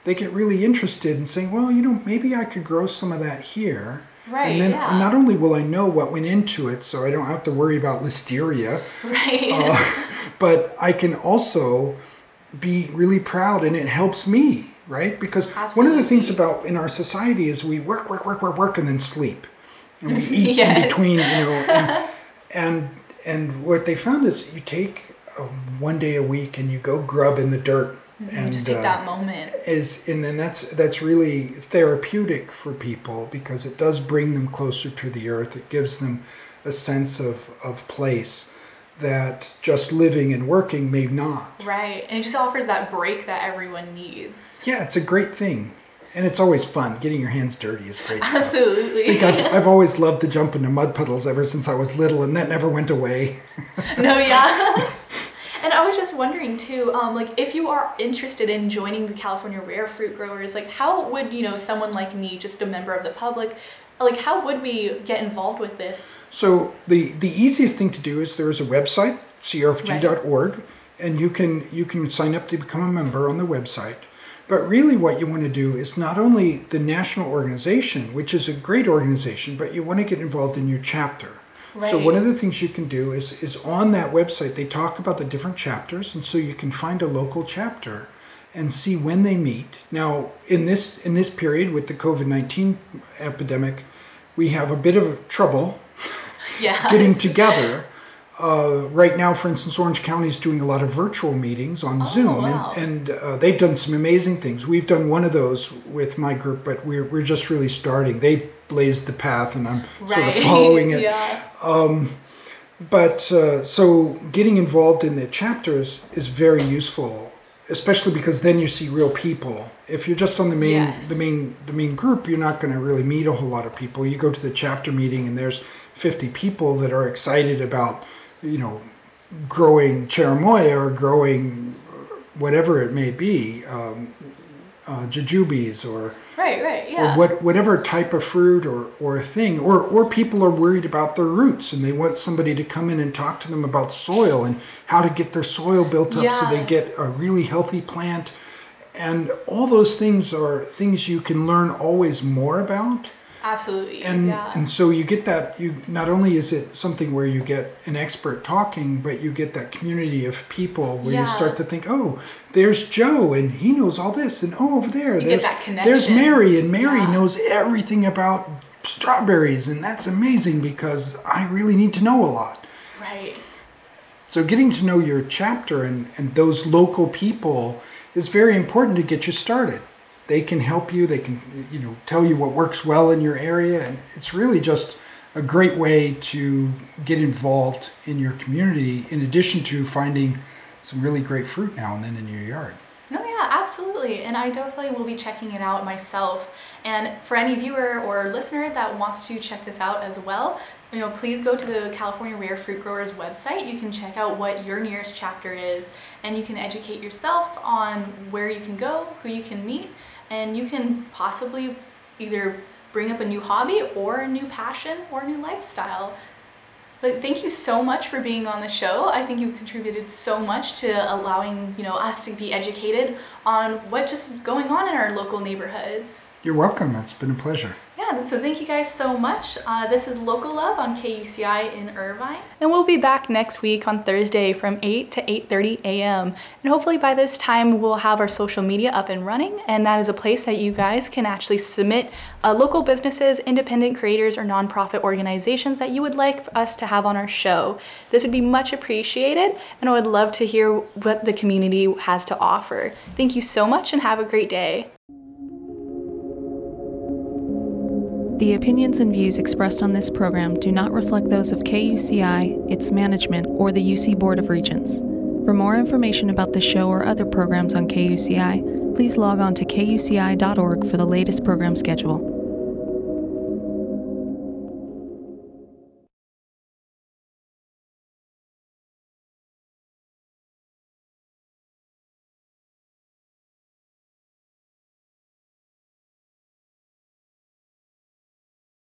they 0.04 0.16
get 0.16 0.32
really 0.32 0.64
interested 0.64 1.18
in 1.18 1.26
saying, 1.26 1.52
well, 1.52 1.72
you 1.72 1.82
know, 1.82 2.02
maybe 2.06 2.36
I 2.36 2.46
could 2.46 2.64
grow 2.64 2.88
some 2.88 3.12
of 3.12 3.22
that 3.22 3.42
here. 3.42 4.02
Right, 4.30 4.52
And 4.52 4.62
then 4.62 4.72
yeah. 4.72 4.98
not 5.00 5.14
only 5.14 5.36
will 5.36 5.54
I 5.56 5.62
know 5.64 5.88
what 5.88 6.12
went 6.12 6.26
into 6.26 6.68
it, 6.70 6.84
so 6.84 7.06
I 7.06 7.12
don't 7.12 7.26
have 7.26 7.44
to 7.46 7.52
worry 7.52 7.78
about 7.78 8.04
listeria, 8.04 8.82
Right. 9.04 9.50
uh, 9.52 10.04
but 10.40 10.76
I 10.80 10.92
can 10.92 11.16
also 11.16 11.98
be 12.60 12.88
really 12.94 13.20
proud 13.20 13.64
and 13.64 13.76
it 13.76 13.88
helps 13.88 14.26
me, 14.28 14.72
right? 14.88 15.20
Because 15.20 15.46
one 15.76 15.88
of 15.88 15.96
the 15.96 16.04
things 16.04 16.30
about 16.30 16.66
in 16.66 16.78
our 16.78 16.88
society 16.88 17.50
is 17.50 17.64
we 17.64 17.80
work, 17.80 18.10
work, 18.10 18.26
work, 18.26 18.42
work, 18.42 18.58
work, 18.58 18.78
and 18.78 18.88
then 18.88 19.00
sleep. 19.00 19.48
And 20.02 20.16
we 20.18 20.24
eat 20.30 20.56
Yes. 20.58 20.76
in 20.78 20.84
between, 20.84 21.12
you 21.20 21.20
know. 21.20 21.52
And, 21.70 22.10
and, 22.52 22.90
and 23.26 23.64
what 23.64 23.86
they 23.86 23.96
found 23.96 24.26
is 24.26 24.52
you 24.54 24.62
take 24.62 25.14
uh, 25.38 25.44
one 25.80 26.00
day 26.00 26.16
a 26.16 26.24
week 26.24 26.58
and 26.58 26.72
you 26.72 26.80
go 26.80 27.02
grub 27.02 27.38
in 27.40 27.50
the 27.52 27.58
dirt. 27.58 27.98
And 28.32 28.52
just 28.52 28.66
take 28.66 28.78
uh, 28.78 28.82
that 28.82 29.06
moment. 29.06 29.54
is 29.66 30.08
and 30.08 30.24
then 30.24 30.36
that's 30.36 30.62
that's 30.72 31.02
really 31.02 31.48
therapeutic 31.48 32.52
for 32.52 32.74
people 32.74 33.28
because 33.32 33.66
it 33.66 33.78
does 33.78 34.00
bring 34.00 34.34
them 34.34 34.48
closer 34.50 34.90
to 34.90 35.10
the 35.10 35.30
earth 35.30 35.56
it 35.56 35.70
gives 35.70 36.00
them 36.00 36.24
a 36.66 36.72
sense 36.72 37.20
of 37.22 37.50
of 37.64 37.88
place 37.88 38.50
that 39.00 39.54
just 39.62 39.94
living 39.94 40.34
and 40.34 40.48
working 40.50 40.92
may 40.92 41.06
not 41.06 41.64
Right. 41.64 42.06
And 42.10 42.20
it 42.20 42.24
just 42.24 42.36
offers 42.36 42.66
that 42.66 42.92
break 42.92 43.26
that 43.28 43.44
everyone 43.50 43.96
needs. 43.96 44.62
yeah 44.66 44.84
it's 44.84 44.98
a 44.98 45.02
great 45.02 45.34
thing 45.34 45.72
and 46.16 46.26
it's 46.26 46.40
always 46.40 46.66
fun 46.66 46.98
getting 47.00 47.22
your 47.22 47.30
hands 47.30 47.56
dirty 47.56 47.88
is 47.88 48.02
great 48.06 48.24
stuff. 48.24 48.44
Absolutely. 48.46 49.20
I've, 49.22 49.54
I've 49.56 49.68
always 49.68 50.00
loved 50.00 50.22
to 50.22 50.28
jump 50.28 50.56
into 50.56 50.70
mud 50.70 50.96
puddles 50.96 51.28
ever 51.28 51.46
since 51.46 51.68
I 51.68 51.76
was 51.76 51.96
little, 51.98 52.24
and 52.24 52.36
that 52.36 52.50
never 52.50 52.68
went 52.68 52.90
away. 52.90 53.42
no, 53.98 54.18
yeah. 54.18 54.90
and 55.64 55.74
I 55.74 55.86
was 55.86 55.96
just 55.96 56.16
wondering 56.16 56.58
too, 56.58 56.94
um, 56.94 57.16
like 57.16 57.40
if 57.40 57.54
you 57.54 57.70
are 57.70 57.94
interested 58.00 58.50
in 58.50 58.70
joining 58.70 59.08
the 59.08 59.14
California 59.14 59.62
Rare 59.62 59.88
Fruit 59.88 60.16
Growers, 60.16 60.56
like 60.56 60.70
how 60.70 61.10
would 61.10 61.34
you 61.34 61.42
know 61.42 61.56
someone 61.56 61.94
like 61.94 62.16
me, 62.16 62.38
just 62.38 62.62
a 62.62 62.66
member 62.66 62.94
of 62.94 63.04
the 63.04 63.12
public, 63.12 63.56
like 64.00 64.18
how 64.18 64.44
would 64.46 64.62
we 64.62 65.00
get 65.00 65.24
involved 65.24 65.60
with 65.60 65.78
this? 65.78 66.20
So 66.30 66.74
the 66.88 67.14
the 67.14 67.30
easiest 67.30 67.76
thing 67.76 67.92
to 67.92 68.00
do 68.00 68.22
is 68.22 68.36
there 68.36 68.50
is 68.50 68.62
a 68.62 68.66
website, 68.66 69.20
crfg.org, 69.42 70.64
and 71.00 71.20
you 71.20 71.30
can 71.30 71.68
you 71.72 71.86
can 71.86 72.10
sign 72.10 72.36
up 72.36 72.48
to 72.50 72.58
become 72.58 72.82
a 72.82 72.92
member 72.92 73.30
on 73.30 73.38
the 73.38 73.46
website. 73.46 73.98
But 74.48 74.68
really, 74.68 74.98
what 74.98 75.20
you 75.20 75.28
want 75.28 75.44
to 75.44 75.50
do 75.50 75.78
is 75.78 75.96
not 75.96 76.18
only 76.18 76.60
the 76.70 76.80
national 76.80 77.30
organization, 77.32 78.14
which 78.16 78.34
is 78.34 78.50
a 78.50 78.54
great 78.54 78.88
organization, 78.88 79.56
but 79.56 79.76
you 79.76 79.84
want 79.84 80.00
to 80.00 80.04
get 80.04 80.20
involved 80.20 80.58
in 80.58 80.68
your 80.68 80.80
chapter. 80.80 81.39
So 81.74 81.98
one 82.00 82.16
of 82.16 82.26
the 82.26 82.34
things 82.34 82.62
you 82.62 82.70
can 82.70 82.88
do 82.88 83.12
is 83.12 83.42
is 83.44 83.56
on 83.58 83.92
that 83.92 84.12
website 84.12 84.56
they 84.56 84.66
talk 84.66 85.00
about 85.00 85.18
the 85.18 85.26
different 85.26 85.56
chapters, 85.58 86.16
and 86.16 86.24
so 86.26 86.38
you 86.38 86.54
can 86.56 86.72
find 86.72 87.02
a 87.02 87.06
local 87.08 87.44
chapter 87.44 88.08
and 88.56 88.74
see 88.74 88.96
when 88.96 89.24
they 89.24 89.36
meet. 89.36 89.78
Now, 89.92 90.32
in 90.48 90.66
this 90.66 90.98
in 91.06 91.14
this 91.14 91.30
period 91.30 91.72
with 91.72 91.88
the 91.88 91.94
COVID 91.94 92.26
nineteen 92.26 92.78
epidemic, 93.20 93.84
we 94.36 94.50
have 94.50 94.72
a 94.72 94.76
bit 94.76 94.96
of 94.98 95.28
trouble 95.28 95.80
Yeah. 96.62 96.90
getting 96.90 97.14
together. 97.14 97.86
Uh, 98.42 98.88
right 98.94 99.18
now, 99.18 99.34
for 99.34 99.50
instance, 99.50 99.78
Orange 99.78 100.02
County 100.02 100.30
is 100.30 100.38
doing 100.40 100.62
a 100.62 100.66
lot 100.66 100.82
of 100.82 100.90
virtual 100.90 101.34
meetings 101.34 101.84
on 101.84 102.06
Zoom, 102.06 102.28
Oh, 102.30 102.42
wow. 102.42 102.74
and, 102.78 103.10
and 103.10 103.20
uh, 103.20 103.36
they've 103.36 103.58
done 103.58 103.76
some 103.76 103.94
amazing 103.94 104.40
things. 104.40 104.66
We've 104.66 104.88
done 104.88 105.10
one 105.10 105.26
of 105.26 105.34
those 105.34 105.74
with 105.86 106.18
my 106.18 106.34
group, 106.36 106.64
but 106.64 106.86
we're, 106.86 107.04
we're 107.04 107.22
just 107.22 107.50
really 107.50 107.68
starting. 107.68 108.22
They 108.22 108.50
blazed 108.70 109.06
the 109.06 109.14
path, 109.14 109.56
and 109.56 109.68
I'm 109.68 109.84
sort 110.08 110.28
of 110.30 110.36
following 110.50 110.92
it. 110.92 111.02
yeah. 111.02 111.44
But 112.90 113.30
uh, 113.32 113.64
so 113.64 114.14
getting 114.32 114.56
involved 114.56 115.04
in 115.04 115.18
the 115.18 115.28
chapters 115.28 116.00
is 116.14 116.30
very 116.30 116.64
useful, 116.64 117.30
especially 117.70 118.14
because 118.14 118.40
then 118.42 118.58
you 118.58 118.70
see 118.70 118.88
real 118.88 119.10
people. 119.10 119.70
If 119.86 120.08
you're 120.08 120.16
just 120.16 120.40
on 120.40 120.50
the 120.50 120.56
main 120.56 120.84
Yes. 120.84 121.10
the 121.10 121.16
main 121.16 121.58
the 121.66 121.74
main 121.74 121.96
group, 121.96 122.26
you're 122.30 122.38
not 122.40 122.62
going 122.62 122.74
to 122.74 122.80
really 122.80 123.04
meet 123.04 123.28
a 123.28 123.34
whole 123.34 123.50
lot 123.50 123.66
of 123.66 123.76
people. 123.76 124.06
You 124.06 124.18
go 124.18 124.32
to 124.32 124.40
the 124.42 124.50
chapter 124.50 124.94
meeting 124.94 125.28
and 125.28 125.38
there's 125.38 125.62
50 125.96 126.30
people 126.30 126.78
that 126.78 126.94
are 126.94 127.06
excited 127.06 127.60
about, 127.60 128.06
you 128.42 128.58
know, 128.58 128.82
growing 129.50 130.08
cherimoya 130.08 130.72
or 130.78 130.90
growing 130.90 131.76
whatever 132.36 132.82
it 132.82 132.94
may 132.94 133.12
be, 133.12 133.66
um, 133.66 134.14
uh, 134.90 135.06
jujubes 135.06 135.86
or 135.90 136.16
Right. 136.38 136.64
Right. 136.64 136.90
Yeah. 136.90 137.14
or 137.14 137.18
what 137.18 137.42
whatever 137.44 137.74
type 137.84 138.12
of 138.14 138.24
fruit 138.24 138.66
or 138.66 138.88
or 139.00 139.22
thing 139.22 139.60
or 139.60 139.80
or 139.82 140.10
people 140.10 140.44
are 140.44 140.50
worried 140.50 140.86
about 140.86 141.16
their 141.16 141.26
roots 141.26 141.74
and 141.74 141.84
they 141.84 141.92
want 141.92 142.18
somebody 142.18 142.56
to 142.56 142.64
come 142.64 142.90
in 142.90 143.00
and 143.00 143.14
talk 143.14 143.40
to 143.42 143.50
them 143.50 143.64
about 143.64 143.92
soil 143.92 144.46
and 144.46 144.60
how 144.88 145.02
to 145.02 145.10
get 145.10 145.34
their 145.34 145.44
soil 145.44 145.84
built 145.84 146.16
up 146.18 146.24
so 146.32 146.50
they 146.50 146.64
get 146.66 146.94
a 146.98 147.04
really 147.04 147.44
healthy 147.44 147.82
plant 147.82 148.32
and 148.96 149.32
all 149.48 149.68
those 149.68 149.96
things 149.96 150.34
are 150.34 150.64
things 150.66 151.08
you 151.08 151.22
can 151.22 151.46
learn 151.46 151.70
always 151.70 152.24
more 152.24 152.60
about 152.60 153.08
Absolutely. 153.44 154.04
and 154.04 154.28
yeah. 154.28 154.52
and 154.54 154.68
so 154.70 154.90
you 154.90 155.04
get 155.04 155.26
that 155.26 155.60
you 155.60 155.82
not 155.88 156.10
only 156.10 156.36
is 156.36 156.52
it 156.52 156.76
something 156.76 157.14
where 157.14 157.26
you 157.26 157.42
get 157.42 157.78
an 157.86 157.96
expert 157.96 158.44
talking 158.44 158.98
but 159.02 159.22
you 159.22 159.32
get 159.32 159.54
that 159.54 159.72
community 159.72 160.26
of 160.26 160.38
people 160.50 160.98
where 160.98 161.14
you 161.14 161.26
start 161.26 161.56
to 161.58 161.64
think 161.64 161.86
oh 161.90 162.20
there's 162.54 162.88
joe 162.90 163.34
and 163.34 163.52
he 163.54 163.72
knows 163.72 163.98
all 163.98 164.12
this 164.12 164.44
and 164.44 164.54
oh 164.60 164.78
over 164.78 164.90
there 164.90 165.20
get 165.22 165.42
there's 165.42 165.86
there's 165.86 166.10
mary 166.10 166.60
and 166.60 166.70
mary 166.72 167.00
Yeah. 167.00 167.12
knows 167.12 167.38
everything 167.50 168.06
about 168.06 168.50
strawberries 168.84 169.68
and 169.68 169.84
that's 169.84 170.06
amazing 170.08 170.60
because 170.62 171.16
i 171.26 171.46
really 171.46 171.76
need 171.76 171.94
to 171.94 172.04
know 172.04 172.24
a 172.26 172.32
lot 172.42 172.68
right. 173.00 173.36
so 174.28 174.44
getting 174.44 174.72
to 174.72 174.84
know 174.84 175.00
your 175.00 175.22
chapter 175.22 175.84
and, 175.84 176.08
and 176.18 176.36
those 176.36 176.66
local 176.66 177.08
people 177.08 177.82
is 178.16 178.28
very 178.28 178.56
important 178.56 178.98
to 178.98 179.04
get 179.04 179.28
you 179.28 179.34
started. 179.34 179.82
They 180.30 180.42
can 180.42 180.62
help 180.62 180.94
you, 180.94 181.06
they 181.08 181.20
can 181.20 181.42
you 181.72 181.80
know 181.80 181.98
tell 182.06 182.24
you 182.24 182.38
what 182.38 182.54
works 182.54 182.86
well 182.86 183.12
in 183.12 183.20
your 183.20 183.38
area 183.38 183.86
and 183.86 184.00
it's 184.16 184.34
really 184.34 184.62
just 184.62 184.98
a 185.36 185.42
great 185.42 185.78
way 185.78 186.14
to 186.14 186.72
get 187.06 187.20
involved 187.20 187.90
in 188.06 188.20
your 188.20 188.34
community 188.34 189.06
in 189.10 189.22
addition 189.22 189.64
to 189.64 189.86
finding 189.86 190.38
some 190.82 191.02
really 191.02 191.22
great 191.22 191.46
fruit 191.46 191.76
now 191.76 191.96
and 191.96 192.04
then 192.04 192.16
in 192.16 192.28
your 192.28 192.42
yard. 192.42 192.76
No, 193.12 193.24
yeah, 193.24 193.48
absolutely. 193.50 194.24
And 194.24 194.38
I 194.38 194.52
definitely 194.52 194.96
will 194.96 195.06
be 195.06 195.16
checking 195.16 195.52
it 195.52 195.62
out 195.62 195.84
myself. 195.84 196.52
And 196.84 197.20
for 197.24 197.36
any 197.36 197.56
viewer 197.56 198.00
or 198.02 198.32
listener 198.32 198.72
that 198.72 199.00
wants 199.00 199.28
to 199.28 199.40
check 199.40 199.66
this 199.66 199.80
out 199.80 200.04
as 200.04 200.20
well, 200.20 200.60
you 200.92 201.00
know, 201.00 201.10
please 201.10 201.42
go 201.42 201.56
to 201.56 201.66
the 201.66 201.92
California 201.94 202.38
Rare 202.38 202.58
Fruit 202.58 202.82
Growers 202.82 203.12
website. 203.12 203.72
You 203.72 203.80
can 203.80 203.92
check 203.92 204.18
out 204.18 204.38
what 204.38 204.64
your 204.66 204.80
nearest 204.80 205.16
chapter 205.16 205.54
is 205.54 205.88
and 206.24 206.38
you 206.38 206.44
can 206.44 206.58
educate 206.58 207.02
yourself 207.02 207.58
on 207.64 208.04
where 208.32 208.50
you 208.50 208.60
can 208.60 208.76
go, 208.76 209.08
who 209.24 209.30
you 209.30 209.44
can 209.44 209.66
meet, 209.66 209.90
and 210.30 210.56
you 210.56 210.68
can 210.70 211.06
possibly 211.12 211.76
either 212.20 212.62
bring 212.92 213.12
up 213.12 213.20
a 213.20 213.26
new 213.26 213.40
hobby 213.40 213.82
or 213.96 214.18
a 214.18 214.28
new 214.28 214.46
passion 214.48 215.00
or 215.12 215.22
a 215.22 215.28
new 215.28 215.38
lifestyle. 215.38 216.14
But 217.02 217.22
thank 217.22 217.44
you 217.44 217.50
so 217.50 217.82
much 217.82 218.10
for 218.10 218.20
being 218.20 218.46
on 218.46 218.62
the 218.62 218.68
show. 218.68 219.10
I 219.10 219.26
think 219.26 219.40
you've 219.40 219.56
contributed 219.56 220.10
so 220.10 220.40
much 220.40 220.76
to 220.82 221.14
allowing, 221.14 221.74
you 221.78 221.84
know, 221.84 221.96
us 221.96 222.26
to 222.26 222.32
be 222.32 222.52
educated 222.52 223.18
on 223.46 223.78
what 223.90 224.08
just 224.08 224.34
is 224.34 224.40
going 224.42 224.68
on 224.68 224.90
in 224.90 224.96
our 224.96 225.16
local 225.16 225.40
neighborhoods. 225.40 226.29
You're 226.42 226.56
welcome. 226.56 226.96
It's 226.96 227.12
been 227.12 227.32
a 227.32 227.36
pleasure. 227.36 227.76
Yeah, 227.98 228.24
so 228.24 228.40
thank 228.40 228.62
you 228.62 228.66
guys 228.66 228.90
so 228.90 229.18
much. 229.18 229.58
Uh, 229.66 229.88
this 229.88 230.08
is 230.08 230.18
Local 230.18 230.56
Love 230.56 230.80
on 230.80 230.96
KUCI 230.96 231.74
in 231.74 231.90
Irvine. 231.98 232.40
And 232.62 232.72
we'll 232.72 232.86
be 232.86 232.96
back 232.96 233.30
next 233.30 233.62
week 233.62 233.90
on 233.90 234.04
Thursday 234.06 234.54
from 234.54 234.80
8 234.82 235.12
to 235.12 235.22
8.30 235.24 235.82
a.m. 235.84 236.34
And 236.64 236.72
hopefully 236.72 236.98
by 236.98 237.14
this 237.14 237.38
time 237.38 237.82
we'll 237.82 237.96
have 237.96 238.22
our 238.22 238.30
social 238.30 238.64
media 238.64 238.92
up 238.92 239.10
and 239.10 239.26
running. 239.26 239.60
And 239.68 239.86
that 239.86 240.00
is 240.00 240.08
a 240.08 240.14
place 240.14 240.46
that 240.46 240.60
you 240.60 240.72
guys 240.72 241.10
can 241.10 241.26
actually 241.26 241.58
submit 241.58 242.10
uh, 242.42 242.54
local 242.54 242.84
businesses, 242.84 243.40
independent 243.40 243.98
creators, 243.98 244.38
or 244.38 244.46
nonprofit 244.46 245.02
organizations 245.02 245.78
that 245.80 245.90
you 245.90 246.02
would 246.02 246.16
like 246.16 246.48
us 246.56 246.74
to 246.78 246.86
have 246.86 247.06
on 247.06 247.18
our 247.18 247.28
show. 247.28 247.78
This 248.12 248.24
would 248.24 248.32
be 248.32 248.40
much 248.40 248.72
appreciated. 248.72 249.58
And 249.82 249.90
I 249.90 249.94
would 249.94 250.08
love 250.08 250.32
to 250.34 250.46
hear 250.46 250.74
what 250.74 251.26
the 251.26 251.34
community 251.34 251.94
has 252.00 252.24
to 252.26 252.40
offer. 252.40 252.94
Thank 253.18 253.36
you 253.36 253.42
so 253.42 253.68
much 253.68 253.92
and 253.92 254.02
have 254.02 254.20
a 254.20 254.24
great 254.24 254.50
day. 254.50 254.90
The 258.40 258.54
opinions 258.54 259.02
and 259.02 259.12
views 259.12 259.38
expressed 259.38 259.84
on 259.84 259.92
this 259.92 260.10
program 260.10 260.58
do 260.58 260.72
not 260.72 260.94
reflect 260.94 261.30
those 261.30 261.52
of 261.52 261.60
KUCI, 261.60 262.72
its 262.72 262.90
management, 262.90 263.48
or 263.50 263.74
the 263.74 263.84
UC 263.84 264.18
Board 264.18 264.40
of 264.40 264.48
Regents. 264.48 265.00
For 265.44 265.54
more 265.54 265.76
information 265.76 266.30
about 266.30 266.54
the 266.54 266.62
show 266.62 266.88
or 266.88 267.06
other 267.06 267.26
programs 267.26 267.74
on 267.74 267.90
KUCI, 267.90 268.96
please 268.96 269.18
log 269.18 269.40
on 269.40 269.56
to 269.56 269.66
kuci.org 269.66 270.90
for 270.90 270.96
the 270.96 271.06
latest 271.06 271.44
program 271.44 271.76
schedule. 271.76 272.29